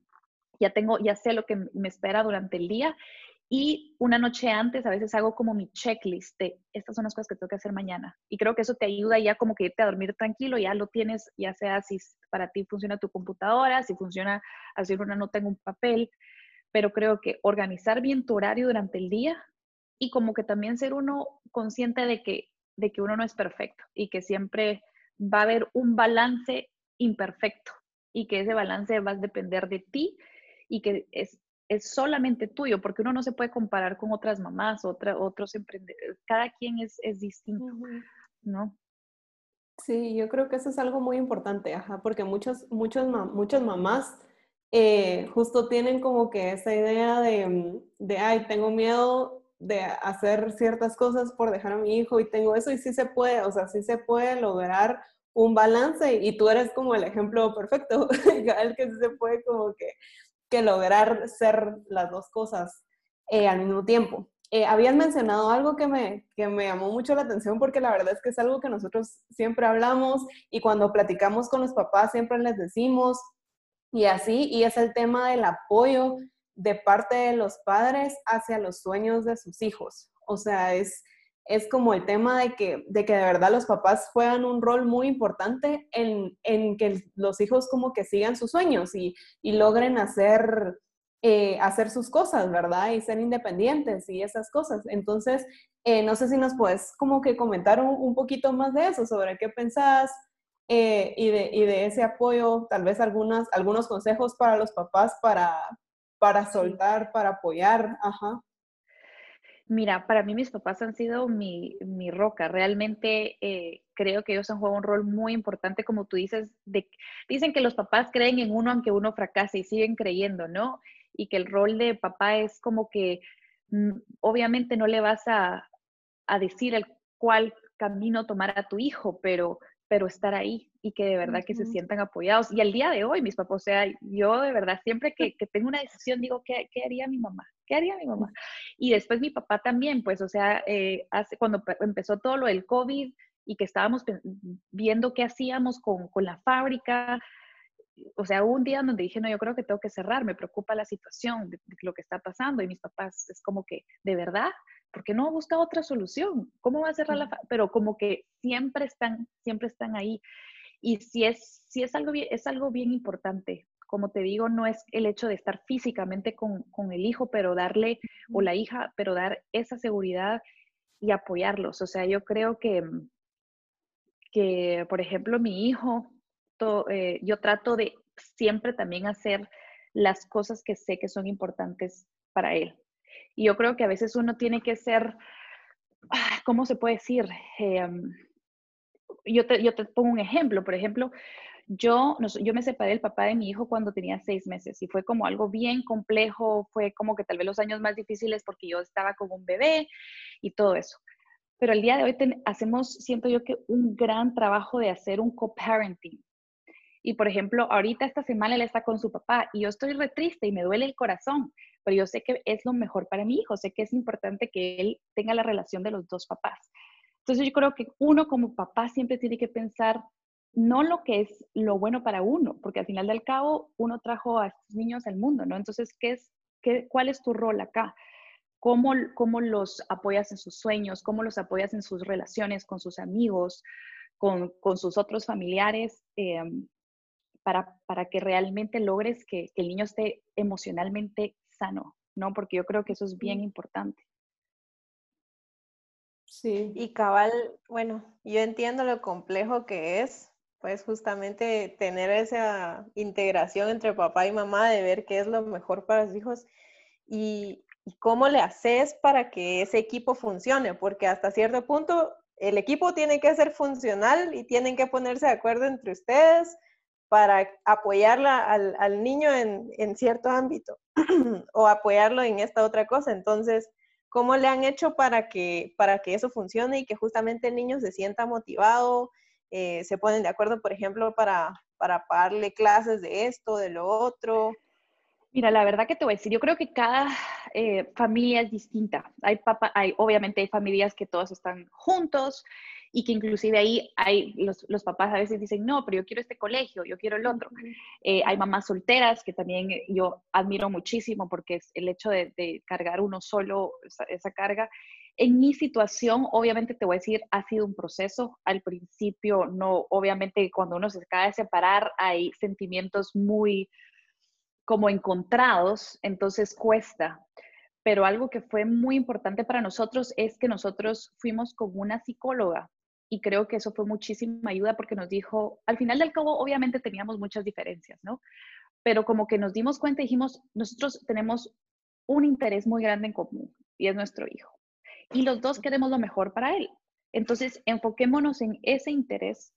ya 0.59 0.71
tengo, 0.71 0.99
ya 0.99 1.15
sé 1.15 1.33
lo 1.33 1.45
que 1.45 1.57
me 1.75 1.89
espera 1.89 2.23
durante 2.23 2.57
el 2.57 2.69
día 2.69 2.97
y 3.57 3.95
una 4.01 4.19
noche 4.19 4.51
antes 4.51 4.85
a 4.85 4.91
veces 4.91 5.15
hago 5.15 5.37
como 5.37 5.55
mi 5.55 5.71
checklist 5.71 6.37
de 6.41 6.59
estas 6.73 6.97
son 6.97 7.05
las 7.05 7.15
cosas 7.15 7.29
que 7.29 7.37
tengo 7.37 7.49
que 7.49 7.55
hacer 7.55 7.73
mañana. 7.73 8.19
Y 8.29 8.37
creo 8.37 8.57
que 8.57 8.63
eso 8.63 8.75
te 8.75 8.87
ayuda 8.87 9.17
ya 9.21 9.37
como 9.37 9.55
que 9.55 9.67
irte 9.67 9.81
a 9.81 9.87
dormir 9.87 10.13
tranquilo, 10.15 10.59
ya 10.59 10.75
lo 10.75 10.89
tienes, 10.89 11.31
ya 11.37 11.55
sea 11.55 11.81
si 11.81 11.99
para 12.31 12.49
ti 12.49 12.67
funciona 12.69 12.97
tu 12.97 13.09
computadora, 13.11 13.85
si 13.85 13.95
funciona 13.95 14.43
hacer 14.75 15.01
una 15.01 15.15
nota 15.15 15.39
en 15.39 15.47
un 15.47 15.55
papel. 15.55 16.11
Pero 16.73 16.93
creo 16.93 17.21
que 17.21 17.39
organizar 17.45 18.01
bien 18.01 18.27
tu 18.27 18.35
horario 18.35 18.67
durante 18.67 18.99
el 18.99 19.09
día 19.09 19.41
y 20.01 20.11
como 20.11 20.35
que 20.35 20.43
también 20.43 20.77
ser 20.77 20.93
uno 20.93 21.29
consciente 21.53 22.07
de 22.07 22.25
que, 22.25 22.49
de 22.77 22.91
que 22.91 23.03
uno 23.03 23.17
no 23.17 23.23
es 23.23 23.35
perfecto 23.35 23.85
y 23.95 24.09
que 24.09 24.21
siempre 24.21 24.83
va 25.21 25.39
a 25.39 25.43
haber 25.43 25.69
un 25.75 25.95
balance 25.95 26.71
imperfecto 26.99 27.71
y 28.13 28.27
que 28.27 28.41
ese 28.41 28.53
balance 28.53 28.99
va 28.99 29.13
a 29.13 29.15
depender 29.15 29.69
de 29.69 29.79
ti 29.79 30.19
y 30.69 30.83
que 30.83 31.07
es 31.13 31.39
es 31.69 31.91
solamente 31.91 32.47
tuyo, 32.47 32.81
porque 32.81 33.03
uno 33.03 33.13
no 33.13 33.23
se 33.23 33.33
puede 33.33 33.51
comparar 33.51 33.97
con 33.97 34.13
otras 34.13 34.41
mamás, 34.41 34.85
otra, 34.85 35.19
otros 35.19 35.55
emprendedores, 35.55 36.23
cada 36.27 36.51
quien 36.53 36.79
es, 36.79 36.99
es 37.03 37.21
distinto, 37.21 37.67
¿no? 38.43 38.77
Sí, 39.83 40.15
yo 40.15 40.29
creo 40.29 40.49
que 40.49 40.57
eso 40.57 40.71
es 40.71 40.79
algo 40.79 41.01
muy 41.01 41.17
importante, 41.17 41.75
ajá, 41.75 42.01
porque 42.03 42.23
muchos, 42.23 42.71
muchos, 42.71 43.07
muchas 43.33 43.63
mamás 43.63 44.19
eh, 44.71 45.29
justo 45.35 45.69
tienen 45.69 46.01
como 46.01 46.31
que 46.31 46.53
esa 46.53 46.75
idea 46.75 47.21
de, 47.21 47.47
mm, 47.47 47.83
de, 47.99 48.19
ay, 48.19 48.47
tengo 48.47 48.71
miedo 48.71 49.43
de 49.59 49.81
hacer 49.83 50.53
ciertas 50.53 50.97
cosas 50.97 51.33
por 51.33 51.51
dejar 51.51 51.73
a 51.73 51.77
mi 51.77 51.99
hijo 51.99 52.21
y 52.21 52.31
tengo 52.31 52.55
eso 52.55 52.71
y 52.71 52.79
sí 52.79 52.93
se 52.93 53.07
puede, 53.07 53.41
o 53.43 53.53
sea, 53.53 53.69
sí 53.69 53.83
se 53.83 53.99
puede 53.99 54.41
lograr 54.41 55.01
un 55.33 55.55
balance 55.55 56.15
y 56.15 56.37
tú 56.37 56.49
eres 56.49 56.73
como 56.73 56.95
el 56.95 57.05
ejemplo 57.05 57.55
perfecto, 57.55 58.09
el 58.61 58.77
que 58.77 58.87
sí 58.87 58.99
se 59.01 59.11
puede 59.11 59.43
como 59.45 59.75
que 59.75 59.93
que 60.51 60.63
lograr 60.63 61.29
ser 61.29 61.77
las 61.89 62.11
dos 62.11 62.29
cosas 62.31 62.83
eh, 63.31 63.49
al 63.49 63.61
mismo 63.61 63.85
tiempo. 63.85 64.29
Eh, 64.51 64.67
habías 64.67 64.95
mencionado 64.95 65.51
algo 65.51 65.75
que 65.75 65.89
me, 65.89 66.29
que 66.37 66.47
me 66.49 66.67
llamó 66.67 66.91
mucho 66.93 67.15
la 67.15 67.23
atención 67.23 67.59
porque 67.59 67.81
la 67.81 67.91
verdad 67.91 68.13
es 68.13 68.23
que 68.23 68.29
es 68.29 68.39
algo 68.39 68.61
que 68.61 68.69
nosotros 68.69 69.19
siempre 69.31 69.67
hablamos 69.67 70.25
y 70.51 70.61
cuando 70.61 70.93
platicamos 70.93 71.49
con 71.49 71.61
los 71.61 71.73
papás 71.73 72.13
siempre 72.13 72.39
les 72.39 72.57
decimos 72.57 73.19
y 73.91 74.07
así, 74.07 74.49
y 74.51 74.65
es 74.65 74.77
el 74.77 74.93
tema 74.93 75.31
del 75.31 75.45
apoyo 75.45 76.17
de 76.57 76.75
parte 76.75 77.15
de 77.15 77.37
los 77.37 77.59
padres 77.65 78.17
hacia 78.27 78.59
los 78.59 78.81
sueños 78.81 79.25
de 79.25 79.37
sus 79.37 79.63
hijos. 79.63 80.11
O 80.27 80.37
sea, 80.37 80.75
es, 80.75 81.03
es 81.47 81.69
como 81.69 81.93
el 81.93 82.07
tema 82.07 82.41
de 82.41 82.55
que, 82.55 82.85
de 82.89 83.05
que 83.05 83.15
de 83.15 83.25
verdad 83.25 83.53
los 83.53 83.67
papás 83.67 84.09
juegan 84.13 84.45
un 84.45 84.63
rol 84.63 84.87
muy 84.87 85.07
importante 85.07 85.87
en, 85.93 86.37
en 86.43 86.77
que 86.77 87.05
los 87.15 87.41
hijos 87.41 87.69
como 87.69 87.93
que 87.93 88.05
sigan 88.05 88.37
sus 88.37 88.51
sueños 88.51 88.95
y, 88.95 89.15
y 89.43 89.53
logren 89.53 89.99
hacer, 89.99 90.79
eh, 91.23 91.59
hacer 91.61 91.91
sus 91.91 92.09
cosas, 92.11 92.51
¿verdad? 92.51 92.93
Y 92.93 93.03
ser 93.03 93.21
independientes 93.21 94.09
y 94.09 94.23
esas 94.23 94.51
cosas. 94.51 94.83
Entonces, 94.87 95.47
eh, 95.85 96.03
no 96.03 96.17
sé 96.17 96.29
si 96.29 96.39
nos 96.39 96.55
puedes 96.57 96.97
como 96.97 97.21
que 97.21 97.37
comentar 97.37 97.81
un, 97.81 98.15
poquito 98.15 98.53
más 98.53 98.73
de 98.73 98.89
eso, 98.89 99.07
sobre 99.07 99.37
qué 99.37 99.51
pensás 99.51 100.11
eh, 100.69 101.13
y, 101.19 101.31
de, 101.31 101.51
y, 101.53 101.67
de, 101.67 101.85
ese 101.85 102.03
apoyo, 102.03 102.67
tal 102.71 102.85
vez 102.85 103.01
algunas, 103.01 103.49
algunos 103.53 103.87
consejos 103.87 104.35
para 104.37 104.57
los 104.57 104.73
papás 104.73 105.15
para, 105.21 105.59
para 106.19 106.51
soltar, 106.51 107.13
para 107.13 107.31
apoyar. 107.31 107.99
Ajá. 108.03 108.41
Mira, 109.67 110.07
para 110.07 110.23
mí 110.23 110.35
mis 110.35 110.51
papás 110.51 110.83
han 110.83 110.95
sido 110.95 111.27
mi, 111.27 111.77
mi 111.81 112.11
roca. 112.11 112.49
Realmente 112.49 113.39
eh, 113.41 113.83
creo 113.95 114.23
que 114.23 114.35
ellos 114.35 114.51
han 114.51 114.59
jugado 114.59 114.77
un 114.77 114.83
rol 114.83 115.05
muy 115.05 115.33
importante, 115.33 115.85
como 115.85 116.05
tú 116.05 116.17
dices, 116.17 116.51
de, 116.67 116.89
dicen 117.29 117.53
que 117.55 117.63
los 117.63 117.75
papás 117.75 118.11
creen 118.13 118.39
en 118.39 118.51
uno 118.51 118.71
aunque 118.71 118.91
uno 118.91 119.15
fracase 119.15 119.59
y 119.59 119.65
siguen 119.65 119.97
creyendo, 119.97 120.49
¿no? 120.49 120.81
Y 121.15 121.29
que 121.29 121.39
el 121.39 121.47
rol 121.47 121.79
de 121.79 121.95
papá 121.95 122.37
es 122.37 122.61
como 122.61 122.91
que 122.91 123.21
mm, 123.71 123.93
obviamente 124.21 124.77
no 124.77 124.87
le 124.87 125.01
vas 125.01 125.27
a, 125.29 125.67
a 126.27 126.39
decir 126.39 126.75
el 126.75 126.87
cuál 127.17 127.55
camino 127.79 128.27
tomar 128.27 128.59
a 128.59 128.69
tu 128.69 128.79
hijo, 128.79 129.19
pero 129.23 129.61
pero 129.95 130.09
estar 130.09 130.35
ahí 130.35 130.69
y 130.83 130.91
que 130.91 131.05
de 131.05 131.17
verdad 131.17 131.45
que 131.47 131.55
se 131.55 131.67
sientan 131.67 132.01
apoyados. 132.01 132.53
Y 132.53 132.61
al 132.61 132.73
día 132.73 132.91
de 132.91 133.05
hoy, 133.05 133.23
mis 133.23 133.37
papás, 133.37 133.55
o 133.55 133.59
sea, 133.61 133.87
yo 134.01 134.41
de 134.41 134.51
verdad 134.51 134.81
siempre 134.83 135.15
que, 135.15 135.37
que 135.37 135.47
tengo 135.47 135.69
una 135.69 135.81
decisión 135.81 136.21
digo, 136.21 136.43
¿qué, 136.45 136.69
¿qué, 136.73 136.83
haría 136.83 137.07
mi 137.07 137.17
mamá? 137.17 137.47
¿Qué 137.65 137.77
haría 137.77 137.97
mi 137.97 138.05
mamá? 138.05 138.33
Y 138.77 138.91
después 138.91 139.21
mi 139.21 139.31
papá 139.31 139.61
también, 139.61 140.03
pues, 140.03 140.21
o 140.21 140.29
sea, 140.29 140.65
eh, 140.67 141.07
hace, 141.13 141.37
cuando 141.37 141.63
empezó 141.79 142.19
todo 142.19 142.37
lo 142.37 142.47
del 142.47 142.67
COVID 142.67 143.15
y 143.47 143.55
que 143.55 143.63
estábamos 143.63 144.03
viendo 144.73 145.15
qué 145.15 145.23
hacíamos 145.23 145.79
con, 145.79 146.09
con 146.09 146.25
la 146.25 146.39
fábrica, 146.39 147.21
o 148.17 148.25
sea, 148.25 148.45
hubo 148.45 148.55
un 148.55 148.65
día 148.65 148.83
donde 148.83 149.03
dije, 149.03 149.21
no, 149.21 149.29
yo 149.29 149.39
creo 149.39 149.55
que 149.55 149.63
tengo 149.63 149.81
que 149.81 149.91
cerrar, 149.91 150.25
me 150.25 150.35
preocupa 150.35 150.75
la 150.75 150.85
situación 150.85 151.51
de, 151.51 151.59
de, 151.67 151.77
lo 151.83 151.93
que 151.93 152.03
está 152.03 152.19
pasando 152.19 152.63
y 152.63 152.67
mis 152.67 152.81
papás 152.81 153.29
es 153.31 153.41
como 153.43 153.65
que, 153.65 153.85
¿de 154.03 154.17
verdad? 154.17 154.51
¿por 154.95 155.05
qué 155.05 155.13
no 155.13 155.31
busca 155.31 155.59
otra 155.59 155.83
solución? 155.83 156.51
¿Cómo 156.61 156.81
va 156.83 156.91
a 156.91 156.95
cerrar 156.95 157.19
la 157.19 157.41
Pero 157.49 157.71
como 157.71 157.99
que 157.99 158.25
siempre 158.41 158.87
están, 158.87 159.29
siempre 159.43 159.67
están 159.69 159.97
ahí. 159.97 160.23
Y 160.81 160.99
si 160.99 161.25
es, 161.25 161.65
si 161.69 161.83
es, 161.83 161.95
algo, 161.95 162.13
bien, 162.13 162.29
es 162.31 162.47
algo 162.47 162.71
bien 162.71 162.93
importante, 162.93 163.67
como 163.87 164.11
te 164.11 164.21
digo, 164.21 164.49
no 164.49 164.67
es 164.67 164.83
el 164.93 165.07
hecho 165.07 165.27
de 165.29 165.35
estar 165.35 165.63
físicamente 165.67 166.35
con, 166.35 166.65
el 166.93 167.05
hijo, 167.05 167.31
pero 167.31 167.55
darle, 167.55 168.01
o 168.33 168.41
la 168.41 168.55
hija, 168.55 168.93
pero 168.97 169.15
dar 169.15 169.43
esa 169.53 169.77
seguridad 169.79 170.43
y 171.01 171.11
apoyarlos. 171.11 171.83
O 171.83 171.87
sea, 171.87 172.07
yo 172.07 172.25
creo 172.25 172.59
que, 172.59 172.83
que 174.31 174.87
por 174.89 175.01
ejemplo, 175.01 175.41
mi 175.41 175.69
hijo, 175.69 176.07
eh, 176.91 177.21
yo 177.23 177.39
trato 177.41 177.77
de 177.77 177.95
siempre 178.17 178.73
también 178.73 179.07
hacer 179.07 179.49
las 179.93 180.27
cosas 180.27 180.63
que 180.63 180.77
sé 180.77 180.99
que 180.99 181.09
son 181.09 181.27
importantes 181.27 182.07
para 182.33 182.55
él. 182.55 182.77
Y 183.37 183.47
yo 183.47 183.57
creo 183.57 183.77
que 183.77 183.85
a 183.85 183.89
veces 183.89 184.17
uno 184.17 184.37
tiene 184.37 184.61
que 184.61 184.77
ser, 184.77 185.17
ah, 186.11 186.41
¿cómo 186.45 186.67
se 186.67 186.77
puede 186.77 186.95
decir? 186.95 187.29
Em, 187.59 188.13
yo, 189.25 189.47
te, 189.47 189.63
yo 189.63 189.75
te 189.75 189.85
pongo 189.85 190.11
un 190.11 190.21
ejemplo, 190.21 190.63
por 190.65 190.75
ejemplo, 190.75 191.11
yo, 191.67 192.19
yo 192.43 192.53
me 192.55 192.63
separé 192.63 192.91
del 192.91 193.01
papá 193.01 193.25
de 193.25 193.35
mi 193.35 193.49
hijo 193.49 193.69
cuando 193.69 193.93
tenía 193.93 194.19
seis 194.19 194.47
meses 194.47 194.83
y 194.83 194.87
fue 194.87 195.03
como 195.03 195.27
algo 195.27 195.49
bien 195.49 195.83
complejo, 195.83 196.69
fue 196.73 196.93
como 196.93 197.17
que 197.17 197.25
tal 197.25 197.39
vez 197.39 197.47
los 197.47 197.59
años 197.59 197.81
más 197.81 197.97
difíciles 197.97 198.43
porque 198.45 198.69
yo 198.69 198.81
estaba 198.81 199.15
con 199.15 199.31
un 199.33 199.47
bebé 199.47 199.89
y 200.43 200.53
todo 200.53 200.77
eso. 200.77 200.99
Pero 201.59 201.73
el 201.73 201.83
día 201.83 201.97
de 201.97 202.05
hoy 202.05 202.17
hacemos, 202.45 202.95
siento 202.95 203.29
yo 203.29 203.43
que 203.43 203.57
un 203.69 203.97
gran 203.97 204.35
trabajo 204.35 204.79
de 204.79 204.91
hacer 204.91 205.21
un 205.21 205.35
co-parenting. 205.35 206.23
Y 207.07 207.15
por 207.15 207.29
ejemplo, 207.29 207.71
ahorita 207.71 208.07
esta 208.07 208.23
semana 208.23 208.55
él 208.55 208.63
está 208.63 208.83
con 208.83 208.99
su 208.99 209.13
papá 209.13 209.51
y 209.53 209.61
yo 209.61 209.69
estoy 209.69 209.93
re 209.93 210.09
triste 210.09 210.47
y 210.47 210.53
me 210.53 210.63
duele 210.63 210.87
el 210.87 210.95
corazón, 210.95 211.53
pero 211.85 211.95
yo 211.95 212.07
sé 212.07 212.23
que 212.23 212.41
es 212.47 212.65
lo 212.65 212.73
mejor 212.73 213.09
para 213.09 213.27
mi 213.27 213.37
hijo, 213.37 213.59
sé 213.59 213.73
que 213.73 213.83
es 213.83 213.93
importante 213.93 214.49
que 214.51 214.77
él 214.77 215.01
tenga 215.15 215.35
la 215.35 215.43
relación 215.43 215.83
de 215.83 215.91
los 215.91 216.09
dos 216.09 216.27
papás. 216.27 216.73
Entonces 217.19 217.45
yo 217.47 217.53
creo 217.53 217.75
que 217.75 217.89
uno 217.99 218.27
como 218.27 218.55
papá 218.55 218.89
siempre 218.89 219.19
tiene 219.19 219.37
que 219.37 219.49
pensar 219.49 220.03
no 220.55 220.83
lo 220.83 221.05
que 221.05 221.21
es 221.21 221.45
lo 221.53 221.79
bueno 221.79 222.03
para 222.03 222.23
uno, 222.23 222.57
porque 222.63 222.81
al 222.81 222.87
final 222.87 223.07
del 223.07 223.23
cabo 223.23 223.71
uno 223.77 223.99
trajo 223.99 224.39
a 224.39 224.47
estos 224.47 224.75
niños 224.75 225.07
al 225.07 225.17
mundo, 225.17 225.45
¿no? 225.45 225.57
Entonces, 225.57 225.95
¿qué 225.99 226.13
es, 226.13 226.31
qué, 226.63 226.89
¿cuál 226.89 227.11
es 227.11 227.23
tu 227.23 227.35
rol 227.35 227.61
acá? 227.61 227.95
¿Cómo, 228.61 228.95
¿Cómo 229.15 229.43
los 229.43 229.83
apoyas 229.91 230.33
en 230.33 230.39
sus 230.39 230.59
sueños? 230.59 231.03
¿Cómo 231.03 231.23
los 231.23 231.37
apoyas 231.37 231.75
en 231.75 231.83
sus 231.83 232.07
relaciones 232.07 232.65
con 232.65 232.81
sus 232.81 232.99
amigos, 232.99 233.63
con, 234.17 234.55
con 234.61 234.79
sus 234.79 234.97
otros 234.97 235.27
familiares? 235.27 236.03
Em, 236.17 236.67
para, 237.45 237.79
para, 237.87 238.07
que 238.07 238.19
realmente 238.19 238.81
logres 238.81 239.25
que, 239.27 239.51
que 239.55 239.63
el 239.63 239.69
niño 239.69 239.85
esté 239.85 240.25
emocionalmente 240.35 241.37
sano, 241.51 241.95
¿no? 242.17 242.33
Porque 242.35 242.57
yo 242.57 242.65
creo 242.65 242.85
que 242.85 242.95
eso 242.95 243.05
es 243.05 243.17
bien 243.17 243.41
importante. 243.41 244.03
Sí. 246.25 246.73
Y 246.75 246.93
cabal, 246.93 247.31
bueno, 247.69 248.05
yo 248.25 248.41
entiendo 248.41 248.83
lo 248.83 249.01
complejo 249.01 249.67
que 249.67 250.01
es, 250.01 250.33
pues 250.59 250.83
justamente 250.83 251.77
tener 251.79 252.11
esa 252.11 252.87
integración 252.95 253.69
entre 253.69 253.93
papá 253.93 254.27
y 254.27 254.33
mamá 254.33 254.71
de 254.71 254.83
ver 254.83 255.05
qué 255.05 255.21
es 255.21 255.27
lo 255.27 255.43
mejor 255.43 255.87
para 255.87 256.07
los 256.07 256.15
hijos 256.15 256.47
y, 257.07 257.65
cómo 257.99 258.31
le 258.31 258.41
haces 258.41 258.95
para 259.03 259.31
que 259.31 259.61
ese 259.61 259.77
equipo 259.77 260.15
funcione, 260.15 260.73
porque 260.73 261.07
hasta 261.07 261.31
cierto 261.31 261.67
punto 261.67 262.15
el 262.39 262.57
equipo 262.57 262.95
tiene 262.95 263.21
que 263.21 263.35
ser 263.35 263.53
funcional 263.53 264.35
y 264.35 264.45
tienen 264.45 264.75
que 264.75 264.87
ponerse 264.87 265.27
de 265.27 265.33
acuerdo 265.33 265.67
entre 265.67 265.93
ustedes 265.93 266.57
para 267.09 267.49
apoyarla 267.65 268.45
al, 268.45 269.03
niño 269.03 269.33
en, 269.33 269.71
en, 269.79 269.97
cierto 269.97 270.31
ámbito 270.31 270.79
o 271.53 271.67
apoyarlo 271.69 272.23
en 272.23 272.39
esta 272.39 272.65
otra 272.65 272.87
cosa. 272.87 273.13
Entonces, 273.13 273.71
¿cómo 274.09 274.37
le 274.37 274.49
han 274.49 274.65
hecho 274.65 274.95
para 274.95 275.29
que, 275.29 275.75
para 275.77 275.99
que 275.99 276.15
eso 276.15 276.31
funcione 276.31 276.81
y 276.81 276.87
que 276.87 276.97
justamente 276.97 277.49
el 277.49 277.57
niño 277.57 277.81
se 277.81 277.93
sienta 277.93 278.27
motivado, 278.27 279.11
eh, 279.51 279.85
se 279.85 279.99
ponen 279.99 280.23
de 280.23 280.29
acuerdo, 280.29 280.61
por 280.61 280.73
ejemplo, 280.73 281.15
para, 281.15 281.63
para 281.77 282.07
pagarle 282.07 282.53
clases 282.53 283.03
de 283.03 283.27
esto, 283.27 283.57
de 283.57 283.71
lo 283.71 283.87
otro. 283.87 284.53
Mira, 285.33 285.51
la 285.51 285.65
verdad 285.65 285.87
que 285.87 285.97
te 285.97 286.05
voy 286.05 286.15
a 286.15 286.17
decir, 286.17 286.33
yo 286.33 286.41
creo 286.41 286.57
que 286.57 286.73
cada 286.73 287.09
eh, 287.55 287.91
familia 287.97 288.41
es 288.41 288.51
distinta. 288.51 289.13
Hay, 289.23 289.37
papa, 289.37 289.73
hay, 289.75 289.95
obviamente 289.99 290.41
hay 290.41 290.49
familias 290.49 290.95
que 290.95 291.07
todos 291.07 291.33
están 291.33 291.69
juntos 291.73 292.45
y 292.97 293.05
que 293.05 293.11
inclusive 293.11 293.59
ahí 293.59 293.91
hay 293.97 294.33
los, 294.35 294.65
los, 294.69 294.85
papás 294.85 295.13
a 295.13 295.19
veces 295.19 295.41
dicen, 295.41 295.67
no, 295.67 295.85
pero 295.85 295.97
yo 295.99 296.07
quiero 296.07 296.21
este 296.21 296.39
colegio, 296.39 296.85
yo 296.85 296.97
quiero 296.97 297.17
el 297.17 297.27
otro. 297.27 297.51
Eh, 298.03 298.23
hay 298.25 298.37
mamás 298.37 298.67
solteras 298.67 299.25
que 299.25 299.33
también 299.33 299.69
yo 299.89 300.23
admiro 300.33 300.71
muchísimo 300.71 301.29
porque 301.29 301.57
es 301.57 301.73
el 301.75 301.89
hecho 301.89 302.11
de, 302.11 302.33
de 302.37 302.63
cargar 302.65 303.01
uno 303.01 303.21
solo 303.21 303.73
esa, 303.85 304.05
esa 304.05 304.31
carga 304.31 304.71
en 305.17 305.39
mi 305.41 305.55
situación, 305.55 306.27
obviamente 306.31 306.75
te 306.75 306.85
voy 306.85 306.97
a 306.97 306.99
decir, 306.99 307.21
ha 307.31 307.45
sido 307.47 307.67
un 307.67 307.75
proceso. 307.75 308.39
Al 308.45 308.63
principio, 308.63 309.47
no, 309.47 309.87
obviamente 309.91 310.51
cuando 310.53 310.77
uno 310.77 310.89
se 310.89 310.99
acaba 310.99 311.27
de 311.27 311.33
separar 311.33 311.91
hay 311.99 312.33
sentimientos 312.39 313.15
muy 313.15 313.69
como 314.65 314.89
encontrados, 314.89 315.99
entonces 316.03 316.55
cuesta. 316.55 317.21
Pero 317.83 318.05
algo 318.05 318.31
que 318.31 318.41
fue 318.41 318.65
muy 318.65 318.97
importante 318.97 319.45
para 319.45 319.61
nosotros 319.61 320.15
es 320.17 320.39
que 320.39 320.49
nosotros 320.49 321.13
fuimos 321.19 321.55
con 321.55 321.71
una 321.75 322.01
psicóloga 322.01 322.71
y 323.09 323.21
creo 323.21 323.49
que 323.49 323.57
eso 323.57 323.73
fue 323.73 323.87
muchísima 323.87 324.51
ayuda 324.51 324.77
porque 324.77 324.95
nos 324.95 325.09
dijo, 325.09 325.63
al 325.67 325.77
final 325.77 325.99
del 325.99 326.13
cabo, 326.13 326.39
obviamente 326.39 326.81
teníamos 326.81 327.19
muchas 327.19 327.45
diferencias, 327.45 327.99
¿no? 328.03 328.21
Pero 328.83 329.05
como 329.05 329.27
que 329.27 329.39
nos 329.39 329.53
dimos 329.53 329.79
cuenta 329.79 330.03
y 330.03 330.05
dijimos, 330.05 330.43
nosotros 330.55 331.05
tenemos 331.07 331.55
un 332.07 332.25
interés 332.25 332.67
muy 332.67 332.83
grande 332.83 333.07
en 333.07 333.13
común 333.13 333.55
y 333.79 333.89
es 333.89 333.95
nuestro 333.95 334.27
hijo 334.31 334.55
y 335.15 335.23
los 335.23 335.41
dos 335.41 335.61
queremos 335.61 335.91
lo 335.91 335.99
mejor 335.99 336.33
para 336.33 336.57
él. 336.57 336.69
Entonces, 337.13 337.63
enfoquémonos 337.67 338.41
en 338.41 338.59
ese 338.63 338.91
interés. 338.91 339.55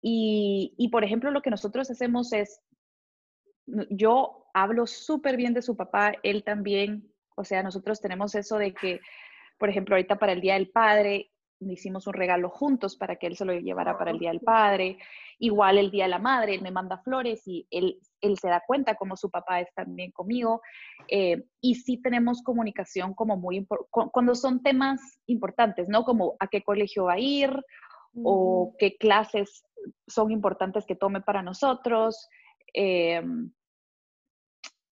Y, 0.00 0.74
y 0.78 0.88
por 0.88 1.04
ejemplo, 1.04 1.30
lo 1.30 1.42
que 1.42 1.50
nosotros 1.50 1.90
hacemos 1.90 2.32
es, 2.32 2.60
yo 3.90 4.46
hablo 4.54 4.86
súper 4.86 5.36
bien 5.36 5.54
de 5.54 5.62
su 5.62 5.76
papá, 5.76 6.14
él 6.22 6.42
también, 6.42 7.12
o 7.36 7.44
sea, 7.44 7.62
nosotros 7.62 8.00
tenemos 8.00 8.34
eso 8.34 8.56
de 8.56 8.72
que, 8.72 9.00
por 9.58 9.68
ejemplo, 9.68 9.94
ahorita 9.94 10.18
para 10.18 10.32
el 10.32 10.40
Día 10.40 10.54
del 10.54 10.70
Padre, 10.70 11.29
hicimos 11.60 12.06
un 12.06 12.14
regalo 12.14 12.48
juntos 12.48 12.96
para 12.96 13.16
que 13.16 13.26
él 13.26 13.36
se 13.36 13.44
lo 13.44 13.52
llevara 13.52 13.98
para 13.98 14.10
el 14.10 14.18
Día 14.18 14.30
del 14.30 14.40
Padre. 14.40 14.98
Igual 15.38 15.78
el 15.78 15.90
Día 15.90 16.04
de 16.04 16.10
la 16.10 16.18
Madre, 16.18 16.54
él 16.54 16.62
me 16.62 16.70
manda 16.70 16.98
flores 16.98 17.46
y 17.46 17.66
él, 17.70 17.98
él 18.20 18.38
se 18.38 18.48
da 18.48 18.62
cuenta 18.66 18.94
como 18.94 19.16
su 19.16 19.30
papá 19.30 19.60
es 19.60 19.72
también 19.74 20.10
conmigo. 20.10 20.62
Eh, 21.08 21.44
y 21.60 21.74
sí 21.74 21.98
tenemos 21.98 22.42
comunicación 22.42 23.14
como 23.14 23.36
muy 23.36 23.56
importante, 23.56 23.90
cuando 24.12 24.34
son 24.34 24.62
temas 24.62 25.00
importantes, 25.26 25.88
¿no? 25.88 26.04
Como 26.04 26.36
a 26.40 26.48
qué 26.48 26.62
colegio 26.62 27.04
va 27.04 27.14
a 27.14 27.18
ir 27.18 27.50
o 28.24 28.74
qué 28.78 28.96
clases 28.96 29.64
son 30.06 30.30
importantes 30.30 30.84
que 30.86 30.96
tome 30.96 31.20
para 31.20 31.42
nosotros. 31.42 32.28
Eh, 32.74 33.22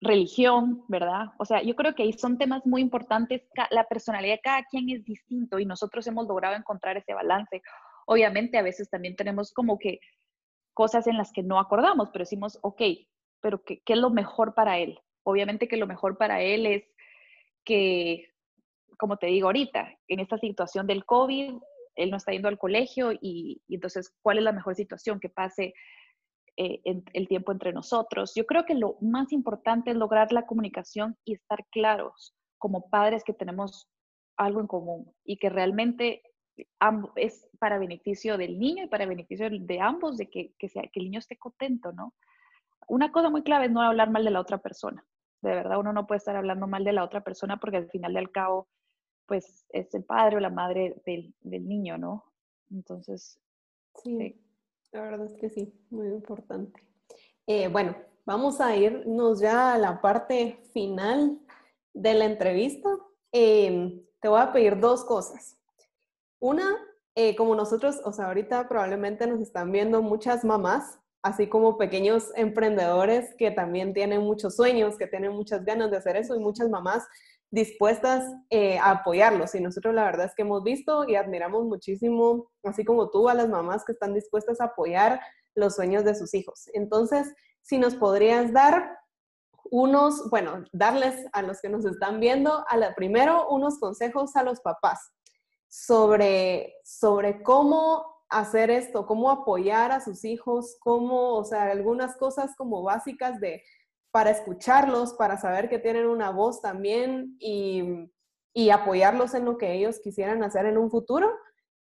religión, 0.02 0.84
¿verdad? 0.88 1.28
O 1.38 1.46
sea, 1.46 1.62
yo 1.62 1.76
creo 1.76 1.94
que 1.94 2.04
ahí 2.04 2.14
son 2.14 2.38
temas 2.38 2.66
muy 2.66 2.82
importantes. 2.82 3.44
La 3.70 3.86
personalidad 3.86 4.36
de 4.36 4.42
cada 4.42 4.64
quien 4.66 4.90
es 4.90 5.06
distinto 5.06 5.60
y 5.60 5.66
nosotros 5.66 6.06
hemos 6.08 6.28
logrado 6.28 6.56
encontrar 6.56 6.98
ese 6.98 7.14
balance. 7.14 7.62
Obviamente 8.08 8.58
a 8.58 8.64
veces 8.64 8.90
también 8.90 9.16
tenemos 9.16 9.54
como 9.54 9.78
que 9.78 10.00
cosas 10.74 11.06
en 11.06 11.18
las 11.18 11.32
que 11.32 11.44
no 11.44 11.60
acordamos, 11.60 12.10
pero 12.12 12.24
decimos, 12.24 12.58
ok, 12.64 12.82
pero 13.42 13.64
¿qué, 13.64 13.82
es 13.86 13.98
lo 13.98 14.10
mejor 14.10 14.56
para 14.56 14.80
él? 14.80 15.00
Obviamente 15.24 15.68
que 15.68 15.78
lo 15.78 15.86
mejor 15.88 16.18
para 16.18 16.42
él 16.42 16.66
es 16.66 16.84
que, 17.64 18.34
como 18.98 19.18
te 19.18 19.28
digo 19.28 19.48
ahorita, 19.48 20.00
en 20.08 20.20
esta 20.20 20.40
situación 20.40 20.88
del 20.88 21.06
COVID, 21.06 21.54
él 21.96 22.10
no 22.10 22.18
está 22.18 22.32
yendo 22.32 22.48
al 22.48 22.58
colegio 22.58 23.12
y, 23.12 23.62
y 23.68 23.76
entonces, 23.76 24.16
¿cuál 24.24 24.40
es 24.40 24.44
la 24.44 24.52
mejor 24.52 24.76
situación? 24.76 25.20
Que 25.20 25.30
pase 25.30 25.76
eh, 26.64 27.04
el 27.14 27.28
tiempo 27.28 27.52
entre 27.52 27.74
nosotros. 27.74 28.34
Yo 28.36 28.46
creo 28.46 28.66
que 28.66 28.76
lo 28.76 28.98
más 29.02 29.32
importante 29.32 29.90
es 29.90 29.98
lograr 29.98 30.32
la 30.32 30.46
comunicación 30.46 31.18
y 31.26 31.34
estar 31.34 31.66
claros 31.72 32.36
como 32.60 32.88
padres 32.88 33.24
que 33.24 33.34
tenemos 33.34 33.90
algo 34.38 34.60
en 34.60 34.68
común 34.68 35.12
y 35.24 35.38
que 35.38 35.50
realmente 35.50 36.22
es 37.16 37.50
para 37.58 37.80
beneficio 37.80 38.38
del 38.38 38.60
niño 38.60 38.84
y 38.84 38.88
para 38.88 39.08
beneficio 39.08 39.50
de 39.50 39.80
ambos, 39.80 40.18
de 40.18 40.30
que, 40.30 40.54
que, 40.60 40.70
sea, 40.70 40.84
que 40.84 41.00
el 41.00 41.06
niño 41.06 41.18
esté 41.18 41.36
contento, 41.36 41.92
¿no? 41.94 42.14
Una 42.88 43.12
cosa 43.12 43.32
muy 43.32 43.42
clave 43.42 43.66
es 43.66 43.72
no 43.72 43.82
hablar 43.82 44.12
mal 44.12 44.24
de 44.24 44.30
la 44.30 44.40
otra 44.40 44.60
persona. 44.60 45.04
De 45.42 45.50
verdad, 45.50 45.80
uno 45.80 45.94
no 45.94 46.06
puede 46.06 46.20
estar 46.20 46.36
hablando 46.36 46.68
mal 46.68 46.84
de 46.84 46.94
la 46.94 47.04
otra 47.04 47.22
persona 47.22 47.58
porque 47.58 47.78
al 47.78 47.90
final 47.90 48.14
del 48.14 48.32
cabo, 48.32 48.68
pues 49.26 49.66
es 49.70 49.92
el 49.96 50.04
padre 50.04 50.38
o 50.38 50.40
la 50.40 50.52
madre 50.52 51.02
del, 51.08 51.34
del 51.42 51.68
niño, 51.68 51.98
¿no? 51.98 52.24
Entonces, 52.70 53.40
sí. 53.96 54.40
La 54.92 55.02
verdad 55.02 55.26
es 55.26 55.38
que 55.38 55.50
sí, 55.50 55.74
muy 55.90 56.08
importante. 56.08 56.84
Eh, 57.48 57.70
bueno, 57.70 57.96
vamos 58.26 58.60
a 58.60 58.76
irnos 58.76 59.40
ya 59.40 59.74
a 59.74 59.78
la 59.78 60.02
parte 60.02 60.60
final 60.74 61.40
de 61.94 62.14
la 62.14 62.26
entrevista. 62.26 62.90
Em, 63.32 64.04
te 64.20 64.28
voy 64.28 64.42
a 64.42 64.52
pedir 64.52 64.80
dos 64.80 65.06
cosas. 65.06 65.58
Una, 66.40 66.78
eh, 67.16 67.36
como 67.38 67.56
nosotros, 67.56 68.02
o 68.04 68.12
sea, 68.12 68.28
ahorita 68.28 68.68
probablemente 68.68 69.28
nos 69.28 69.40
están 69.40 69.72
viendo 69.72 70.02
muchas 70.02 70.44
mamás, 70.44 71.00
así 71.24 71.48
como 71.48 71.78
pequeños 71.78 72.32
emprendedores 72.36 73.34
que 73.38 73.52
también 73.52 73.94
tienen 73.94 74.22
muchos 74.22 74.58
sueños, 74.58 74.98
que 74.98 75.08
tienen 75.08 75.32
muchas 75.32 75.64
ganas 75.64 75.90
de 75.92 75.98
hacer 75.98 76.18
eso 76.18 76.36
y 76.36 76.40
muchas 76.40 76.70
mamás 76.70 77.08
dispuestas 77.52 78.24
eh, 78.50 78.80
a 78.80 78.92
apoyarlos. 78.92 79.54
Y 79.56 79.62
nosotros 79.62 79.94
la 79.94 80.06
verdad 80.06 80.26
es 80.26 80.36
que 80.36 80.42
hemos 80.42 80.64
visto 80.64 81.08
y 81.08 81.16
admiramos 81.16 81.66
muchísimo, 81.66 82.50
así 82.64 82.84
como 82.84 83.10
tú, 83.10 83.30
a 83.30 83.34
las 83.34 83.50
mamás 83.50 83.84
que 83.86 83.92
están 83.92 84.14
dispuestas 84.14 84.62
a 84.62 84.66
apoyar 84.66 85.20
los 85.54 85.76
sueños 85.76 86.06
de 86.06 86.16
sus 86.16 86.34
hijos. 86.34 86.70
Entonces, 86.74 87.34
si 87.62 87.78
nos 87.78 87.96
podrías 87.96 88.54
dar 88.54 88.98
unos, 89.66 90.30
bueno, 90.30 90.64
darles 90.72 91.26
a 91.34 91.42
los 91.42 91.62
que 91.62 91.70
nos 91.70 91.86
están 91.86 92.20
viendo, 92.20 92.66
a 92.68 92.78
la, 92.78 92.96
primero 92.96 93.50
unos 93.50 93.80
consejos 93.80 94.36
a 94.36 94.44
los 94.44 94.62
papás 94.62 95.12
sobre, 95.68 96.76
sobre 96.84 97.44
cómo 97.44 98.06
hacer 98.30 98.70
esto, 98.72 99.06
cómo 99.06 99.30
apoyar 99.30 99.92
a 99.92 100.00
sus 100.00 100.24
hijos, 100.24 100.78
cómo, 100.80 101.36
o 101.36 101.44
sea, 101.44 101.64
algunas 101.66 102.16
cosas 102.16 102.56
como 102.56 102.82
básicas 102.82 103.40
de 103.42 103.62
para 104.12 104.32
escucharlos, 104.32 105.14
para 105.14 105.38
saber 105.38 105.70
que 105.70 105.80
tienen 105.80 106.06
una 106.06 106.30
voz 106.30 106.62
también 106.62 107.36
y, 107.40 108.10
y 108.54 108.70
apoyarlos 108.70 109.34
en 109.34 109.46
lo 109.46 109.58
que 109.58 109.74
ellos 109.74 110.00
quisieran 110.00 110.44
hacer 110.44 110.66
en 110.66 110.78
un 110.78 110.92
futuro. 110.92 111.32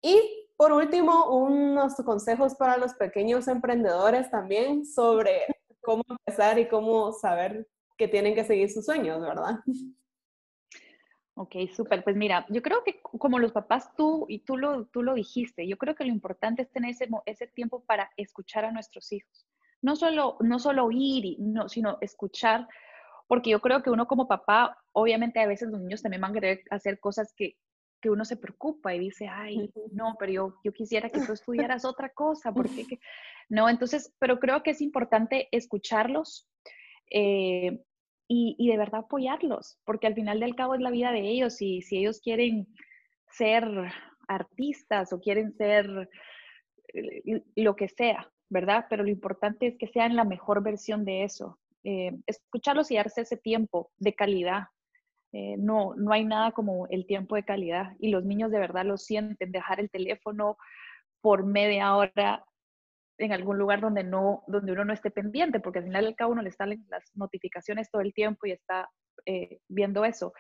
Y 0.02 0.48
por 0.58 0.72
último, 0.72 1.38
unos 1.38 1.96
consejos 1.98 2.56
para 2.56 2.78
los 2.78 2.96
pequeños 2.96 3.48
emprendedores 3.48 4.30
también 4.32 4.86
sobre 4.86 5.42
cómo 5.82 6.04
empezar 6.10 6.58
y 6.58 6.68
cómo 6.68 7.14
saber 7.14 7.68
que 7.98 8.08
tienen 8.08 8.36
que 8.36 8.44
seguir 8.44 8.70
sus 8.72 8.86
sueños, 8.86 9.22
¿verdad? 9.22 9.60
Ok, 11.36 11.56
súper. 11.76 12.04
Pues 12.04 12.16
mira, 12.16 12.48
yo 12.50 12.64
creo 12.64 12.84
que 12.84 13.00
como 13.02 13.38
los 13.38 13.52
papás, 13.52 13.94
tú 13.96 14.26
y 14.28 14.40
tú 14.40 14.58
lo, 14.58 14.88
tú 14.88 15.04
lo 15.04 15.14
dijiste, 15.14 15.68
yo 15.68 15.78
creo 15.78 15.94
que 15.94 16.04
lo 16.04 16.10
importante 16.10 16.64
es 16.64 16.72
tener 16.72 16.92
ese, 16.92 17.08
ese 17.28 17.46
tiempo 17.46 17.84
para 17.84 18.10
escuchar 18.18 18.66
a 18.66 18.72
nuestros 18.72 19.12
hijos. 19.12 19.46
No 19.82 19.96
solo, 19.96 20.38
no 20.40 20.60
solo 20.60 20.86
oír, 20.86 21.36
no, 21.40 21.70
sino 21.70 21.98
escuchar, 22.02 22.68
porque 23.28 23.52
yo 23.52 23.62
creo 23.62 23.84
que 23.84 23.90
uno 23.90 24.08
como 24.08 24.28
papá, 24.28 24.78
obviamente 24.94 25.40
a 25.40 25.48
veces 25.48 25.70
los 25.70 25.80
niños 25.80 26.02
también 26.02 26.22
van 26.22 26.32
a 26.32 26.34
querer 26.34 26.64
hacer 26.72 27.00
cosas 27.00 27.34
que, 27.36 27.58
que 28.02 28.10
uno 28.10 28.26
se 28.26 28.38
preocupa 28.38 28.94
y 28.94 29.00
dice, 29.00 29.28
ay, 29.28 29.72
no, 29.92 30.16
pero 30.20 30.32
yo, 30.32 30.56
yo 30.64 30.72
quisiera 30.72 31.10
que 31.10 31.22
tú 31.22 31.34
estudiaras 31.34 31.86
otra 31.86 32.10
cosa, 32.10 32.52
porque 32.52 32.86
no, 33.50 33.70
entonces, 33.70 34.14
pero 34.20 34.40
creo 34.40 34.64
que 34.64 34.72
es 34.72 34.82
importante 34.82 35.48
escucharlos 35.52 36.48
eh, 37.10 37.82
y, 38.28 38.68
de 38.70 38.78
verdad 38.78 39.02
apoyarlos, 39.06 39.80
porque 39.86 40.08
al 40.08 40.14
final 40.14 40.40
del 40.40 40.56
cabo 40.56 40.76
es 40.76 40.82
la 40.82 40.92
vida 40.92 41.12
de 41.12 41.22
ellos 41.22 41.62
y 41.62 41.82
si 41.82 41.98
ellos 41.98 42.20
quieren 42.20 42.68
ser 43.32 43.64
artistas 44.28 45.14
o 45.14 45.22
quieren 45.22 45.54
ser 45.54 46.10
eh, 46.94 47.42
lo 47.56 47.76
que 47.78 47.88
sea, 47.88 48.30
¿verdad? 48.50 48.86
Pero 48.90 49.04
lo 49.04 49.10
importante 49.10 49.68
es 49.68 49.78
que 49.78 49.88
sean 49.88 50.16
la 50.16 50.24
mejor 50.24 50.64
versión 50.64 51.06
de 51.06 51.24
eso. 51.24 51.60
Eh, 51.84 52.12
escucharlos 52.26 52.92
y 52.92 52.96
darse 52.96 53.22
ese 53.22 53.38
tiempo 53.38 53.92
de 53.98 54.14
calidad. 54.14 54.68
no, 55.32 55.94
no 55.96 56.12
hay 56.14 56.24
nada 56.26 56.52
como 56.52 56.88
el 56.88 57.06
tiempo 57.06 57.36
de 57.36 57.44
calidad 57.44 57.96
y 58.00 58.10
los 58.10 58.24
niños 58.24 58.50
de 58.50 58.60
verdad 58.60 58.86
lo 58.86 58.98
sienten, 58.98 59.52
dejar 59.52 59.80
el 59.80 59.90
teléfono 59.90 60.58
por 61.22 61.46
media 61.46 61.96
hora 61.96 62.44
en 63.18 63.34
algún 63.34 63.58
lugar 63.58 63.82
donde, 63.82 64.04
no, 64.04 64.44
donde 64.48 64.72
uno 64.72 64.86
no 64.86 64.94
esté 64.94 65.12
pendiente, 65.12 65.60
porque 65.60 65.80
al 65.80 65.86
final 65.86 66.06
del 66.06 66.16
cabo 66.16 66.34
uno 66.34 66.42
le 66.42 66.52
salen 66.52 66.86
las 66.90 67.04
notificaciones 67.16 67.90
todo 67.90 68.02
el 68.02 68.14
tiempo 68.14 68.46
y 68.46 68.52
está 68.52 68.90
eh, 69.26 69.60
viendo 69.68 70.06
eso. 70.06 70.34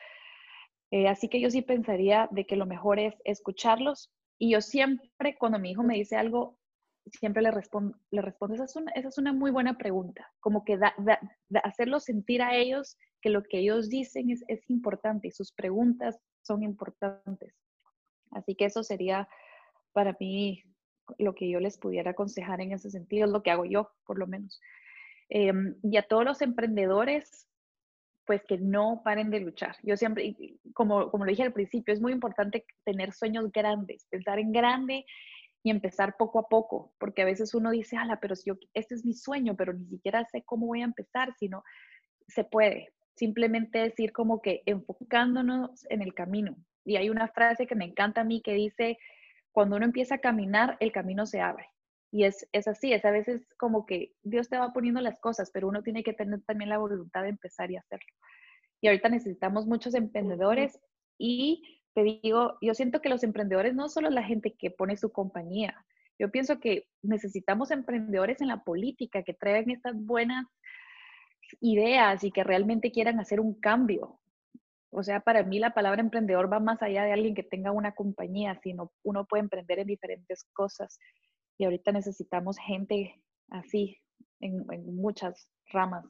Eh, 0.91 1.08
así 1.08 1.28
que 1.28 1.41
yo 1.41 1.50
sí 1.50 1.62
pensaría 1.62 2.28
de 2.32 2.46
que 2.46 2.56
lo 2.56 2.65
mejor 2.65 3.00
es 3.00 3.15
escucharlos 3.26 4.12
y 4.39 4.52
yo 4.52 4.62
siempre 4.62 5.36
cuando 5.38 5.60
mi 5.60 5.72
hijo 5.72 5.84
me 5.84 5.96
dice 5.96 6.15
algo, 6.15 6.58
siempre 7.12 7.41
le 7.41 7.52
respondo, 7.52 7.98
le 8.12 8.22
respondo 8.22 8.56
esa, 8.56 8.65
es 8.65 8.76
una, 8.76 8.91
esa 8.91 9.10
es 9.10 9.17
una 9.17 9.34
muy 9.34 9.52
buena 9.52 9.78
pregunta, 9.78 10.32
como 10.39 10.63
que 10.63 10.78
da, 10.78 10.93
hacerlo 11.63 12.00
sentir 12.00 12.41
a 12.41 12.56
ellos 12.56 12.98
que 13.22 13.30
lo 13.30 13.43
que 13.43 13.60
ellos 13.60 13.89
dicen 13.89 14.30
es, 14.30 14.43
es 14.48 14.70
importante 14.70 15.28
y 15.28 15.32
sus 15.32 15.52
preguntas 15.52 16.20
son 16.41 16.63
importantes. 16.63 17.54
Así 18.32 18.56
que 18.56 18.65
eso 18.65 18.84
sería 18.84 19.28
para 19.93 20.15
mí 20.20 20.63
lo 21.17 21.34
que 21.34 21.50
yo 21.50 21.60
les 21.60 21.78
pudiera 21.78 22.12
aconsejar 22.12 22.62
en 22.62 22.74
ese 22.74 22.89
sentido, 22.89 23.26
es 23.26 23.32
lo 23.32 23.41
que 23.41 23.52
hago 23.52 23.65
yo, 23.65 23.89
por 24.06 24.20
lo 24.20 24.28
menos. 24.28 24.60
Em, 25.30 25.76
y 25.84 25.98
a 25.98 26.04
todos 26.04 26.26
los 26.26 26.41
emprendedores, 26.41 27.48
pues 28.26 28.43
que 28.43 28.58
no 28.58 29.02
paren 29.04 29.30
de 29.30 29.39
luchar. 29.39 29.78
Yo 29.84 29.96
siempre, 29.96 30.36
como, 30.74 31.10
como 31.10 31.24
lo 31.24 31.30
dije 31.30 31.43
al 31.43 31.54
principio, 31.54 31.93
es 31.93 32.02
muy 32.02 32.12
importante 32.12 32.65
tener 32.84 33.13
sueños 33.13 33.52
grandes, 33.52 34.06
pensar 34.10 34.38
en 34.39 34.52
grande 34.52 35.06
y 35.63 35.72
empezar 35.72 36.15
poco 36.17 36.39
a 36.39 36.48
poco, 36.48 36.93
porque 37.00 37.24
a 37.24 37.26
veces 37.26 37.54
uno 37.54 37.72
dice, 37.72 37.98
ala, 37.98 38.20
pero 38.20 38.36
si 38.36 38.50
yo, 38.50 38.58
este 38.74 38.96
es 38.96 39.06
mi 39.06 39.13
sueño, 39.13 39.56
pero 39.56 39.74
ni 39.74 39.86
siquiera 39.86 40.26
sé 40.26 40.43
cómo 40.43 40.67
voy 40.67 40.82
a 40.82 40.86
empezar, 40.86 41.34
sino 41.38 41.63
se 42.28 42.43
puede. 42.43 42.93
Simplemente 43.15 43.80
decir 43.80 44.12
como 44.12 44.41
que 44.41 44.62
enfocándonos 44.65 45.86
en 45.89 46.02
el 46.02 46.13
camino. 46.13 46.56
Y 46.86 46.98
hay 46.98 47.10
una 47.10 47.28
frase 47.28 47.67
que 47.67 47.76
me 47.76 47.86
encanta 47.86 48.22
a 48.22 48.24
mí 48.24 48.41
que 48.41 48.54
dice, 48.54 48.98
cuando 49.52 49.76
uno 49.76 49.86
empieza 49.86 50.15
a 50.15 50.20
caminar, 50.20 50.78
el 50.80 50.91
camino 50.91 51.26
se 51.26 51.41
abre. 51.41 51.65
Y 52.12 52.24
es, 52.24 52.48
es 52.54 52.67
así, 52.67 52.93
es 52.93 53.04
a 53.04 53.12
veces 53.12 53.46
como 53.58 53.86
que 53.86 54.13
Dios 54.24 54.48
te 54.50 54.58
va 54.58 54.72
poniendo 54.72 55.02
las 55.02 55.20
cosas, 55.20 55.52
pero 55.52 55.67
uno 55.67 55.84
tiene 55.84 56.04
que 56.04 56.13
tener 56.13 56.41
también 56.43 56.70
la 56.70 56.78
voluntad 56.78 57.24
de 57.24 57.30
empezar 57.30 57.72
y 57.72 57.76
hacerlo. 57.76 58.13
Y 58.82 58.88
ahorita 58.88 59.10
necesitamos 59.10 59.65
muchos 59.65 59.96
emprendedores 59.96 60.80
y 61.17 61.82
te 61.97 62.03
digo, 62.03 62.60
yo 62.62 62.75
siento 62.75 63.01
que 63.01 63.10
los 63.10 63.23
emprendedores 63.23 63.73
no 63.73 63.89
solo 63.89 64.12
la 64.12 64.21
gente 64.21 64.53
que 64.53 64.69
pone 64.69 64.97
su 64.97 65.12
compañía, 65.12 65.83
yo 66.19 66.29
pienso 66.29 66.60
que 66.60 66.88
necesitamos 67.01 67.71
emprendedores 67.71 68.39
en 68.39 68.49
la 68.49 68.63
política 68.63 69.23
que 69.23 69.33
traigan 69.33 69.71
estas 69.71 69.95
buenas 69.95 70.45
ideas 71.60 72.23
y 72.23 72.29
que 72.29 72.43
realmente 72.43 72.91
quieran 72.91 73.19
hacer 73.19 73.39
un 73.39 73.60
cambio. 73.60 74.19
O 74.91 75.01
sea, 75.01 75.21
para 75.21 75.41
mí 75.41 75.57
la 75.57 75.73
palabra 75.73 75.99
emprendedor 75.99 76.53
va 76.53 76.60
más 76.60 76.83
allá 76.83 77.03
de 77.03 77.13
alguien 77.13 77.33
que 77.33 77.41
tenga 77.41 77.71
una 77.71 77.95
compañía, 77.95 78.60
sino 78.62 78.91
uno 79.03 79.25
puede 79.25 79.41
emprender 79.41 79.79
en 79.79 79.88
diferentes 79.88 80.43
cosas. 80.53 80.99
Y 81.57 81.65
ahorita 81.65 81.91
necesitamos 81.93 82.60
gente 82.60 83.23
así, 83.49 83.97
en, 84.39 84.67
muchas 84.95 85.49
ramas. 85.71 86.05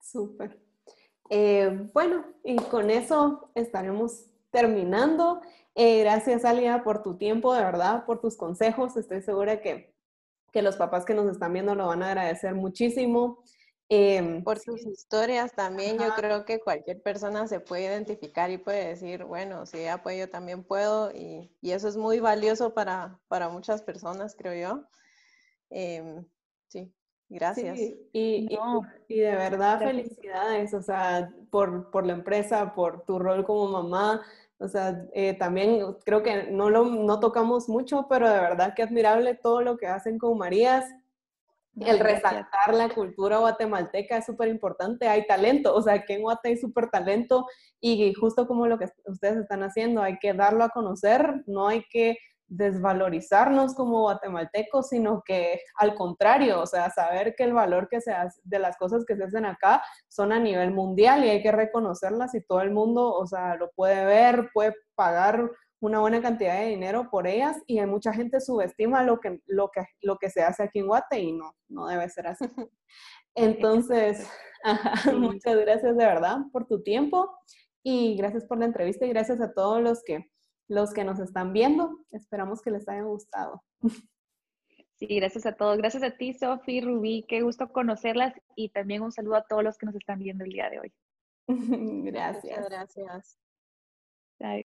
Súper. 0.00 0.65
Eh, 1.30 1.88
bueno, 1.92 2.24
y 2.44 2.56
con 2.56 2.90
eso 2.90 3.50
estaremos 3.54 4.26
terminando. 4.50 5.40
Eh, 5.74 6.00
gracias, 6.00 6.44
Alia, 6.44 6.82
por 6.82 7.02
tu 7.02 7.16
tiempo, 7.16 7.54
de 7.54 7.62
verdad, 7.62 8.04
por 8.06 8.20
tus 8.20 8.36
consejos. 8.36 8.96
Estoy 8.96 9.22
segura 9.22 9.60
que, 9.60 9.94
que 10.52 10.62
los 10.62 10.76
papás 10.76 11.04
que 11.04 11.14
nos 11.14 11.30
están 11.30 11.52
viendo 11.52 11.74
lo 11.74 11.86
van 11.86 12.02
a 12.02 12.08
agradecer 12.08 12.54
muchísimo. 12.54 13.42
Em, 13.88 14.42
por 14.42 14.58
sus 14.58 14.84
historias 14.84 15.52
también, 15.52 15.96
yo 15.98 16.12
creo 16.16 16.44
que 16.44 16.58
cualquier 16.58 17.00
persona 17.02 17.46
se 17.46 17.60
puede 17.60 17.84
identificar 17.84 18.50
y 18.50 18.58
puede 18.58 18.88
decir, 18.88 19.24
bueno, 19.24 19.64
si 19.64 19.78
ella 19.78 20.02
puede, 20.02 20.18
yo 20.18 20.28
también 20.28 20.64
puedo, 20.64 21.12
y, 21.12 21.52
eso 21.62 21.86
es 21.88 21.96
muy 21.96 22.18
valioso 22.18 22.74
para, 22.74 23.20
para 23.28 23.48
muchas 23.48 23.82
personas, 23.82 24.34
creo 24.36 24.54
yo. 24.54 24.84
Em, 25.70 26.26
sí, 26.68 26.92
gracias. 27.28 27.78
y, 27.78 28.48
y, 29.08 29.18
de 29.18 29.36
verdad, 29.36 29.78
felicidades, 29.78 30.74
o 30.74 30.82
sea, 30.82 31.30
por, 31.50 31.90
por 31.90 32.06
la 32.06 32.14
empresa, 32.14 32.74
por 32.74 33.04
tu 33.04 33.18
rol 33.18 33.44
como 33.44 33.68
mamá. 33.68 34.22
O 34.58 34.68
sea, 34.68 35.04
eh, 35.12 35.34
también 35.34 35.96
creo 36.04 36.22
que 36.22 36.44
no 36.44 36.70
lo 36.70 36.86
no 36.86 37.20
tocamos 37.20 37.68
mucho, 37.68 38.06
pero 38.08 38.30
de 38.30 38.40
verdad 38.40 38.74
que 38.74 38.82
admirable 38.82 39.34
todo 39.34 39.60
lo 39.60 39.76
que 39.76 39.86
hacen 39.86 40.18
con 40.18 40.38
Marías 40.38 40.86
el 41.80 41.98
resaltar 41.98 42.72
la 42.72 42.88
cultura 42.88 43.38
guatemalteca 43.38 44.16
es 44.16 44.26
súper 44.26 44.48
importante. 44.48 45.08
Hay 45.08 45.26
talento, 45.26 45.74
o 45.74 45.82
sea, 45.82 45.94
aquí 45.94 46.14
en 46.14 46.22
Guate 46.22 46.48
hay 46.48 46.56
súper 46.56 46.88
talento 46.88 47.46
y 47.80 48.14
justo 48.14 48.46
como 48.46 48.66
lo 48.66 48.78
que 48.78 48.86
ustedes 49.06 49.36
están 49.36 49.62
haciendo, 49.62 50.02
hay 50.02 50.18
que 50.18 50.32
darlo 50.32 50.64
a 50.64 50.70
conocer, 50.70 51.42
no 51.46 51.68
hay 51.68 51.84
que 51.90 52.16
desvalorizarnos 52.48 53.74
como 53.74 54.02
guatemaltecos, 54.02 54.88
sino 54.88 55.22
que 55.24 55.60
al 55.76 55.94
contrario, 55.94 56.60
o 56.60 56.66
sea, 56.66 56.90
saber 56.90 57.34
que 57.36 57.44
el 57.44 57.52
valor 57.52 57.88
que 57.88 58.00
se 58.00 58.12
hace 58.12 58.40
de 58.44 58.58
las 58.58 58.76
cosas 58.76 59.04
que 59.04 59.16
se 59.16 59.24
hacen 59.24 59.44
acá 59.46 59.82
son 60.08 60.32
a 60.32 60.38
nivel 60.38 60.72
mundial 60.72 61.24
y 61.24 61.30
hay 61.30 61.42
que 61.42 61.52
reconocerlas 61.52 62.34
y 62.34 62.42
todo 62.42 62.60
el 62.60 62.70
mundo, 62.70 63.12
o 63.12 63.26
sea, 63.26 63.56
lo 63.56 63.70
puede 63.72 64.04
ver, 64.04 64.50
puede 64.52 64.74
pagar 64.94 65.50
una 65.80 66.00
buena 66.00 66.22
cantidad 66.22 66.58
de 66.58 66.68
dinero 66.68 67.08
por 67.10 67.26
ellas 67.26 67.56
y 67.66 67.78
hay 67.78 67.86
mucha 67.86 68.12
gente 68.12 68.40
subestima 68.40 69.02
lo 69.02 69.20
que, 69.20 69.40
lo 69.46 69.70
que, 69.70 69.84
lo 70.00 70.16
que 70.16 70.30
se 70.30 70.42
hace 70.42 70.62
aquí 70.62 70.78
en 70.78 70.86
Guate 70.86 71.20
y 71.20 71.32
no, 71.32 71.54
no 71.68 71.86
debe 71.86 72.08
ser 72.08 72.28
así. 72.28 72.44
Entonces, 73.34 74.28
muchas 75.14 75.56
gracias 75.56 75.96
de 75.96 76.04
verdad 76.04 76.38
por 76.52 76.66
tu 76.66 76.82
tiempo 76.82 77.30
y 77.82 78.16
gracias 78.16 78.44
por 78.46 78.58
la 78.58 78.64
entrevista 78.64 79.04
y 79.04 79.10
gracias 79.10 79.40
a 79.40 79.52
todos 79.52 79.82
los 79.82 80.02
que, 80.02 80.30
los 80.68 80.92
que 80.92 81.04
nos 81.04 81.18
están 81.20 81.52
viendo. 81.52 82.00
Esperamos 82.10 82.62
que 82.62 82.70
les 82.70 82.88
haya 82.88 83.02
gustado. 83.02 83.62
Sí, 84.98 85.06
gracias 85.08 85.44
a 85.44 85.52
todos. 85.52 85.76
Gracias 85.76 86.02
a 86.02 86.10
ti, 86.16 86.32
Sofi, 86.32 86.80
Rubí. 86.80 87.26
Qué 87.28 87.42
gusto 87.42 87.68
conocerlas 87.70 88.32
y 88.54 88.70
también 88.70 89.02
un 89.02 89.12
saludo 89.12 89.36
a 89.36 89.44
todos 89.44 89.62
los 89.62 89.76
que 89.76 89.84
nos 89.84 89.94
están 89.94 90.18
viendo 90.18 90.44
el 90.44 90.52
día 90.52 90.70
de 90.70 90.80
hoy. 90.80 90.92
gracias. 91.46 92.58
Muchas 92.58 92.70
gracias. 92.70 93.38
Bye. 94.38 94.64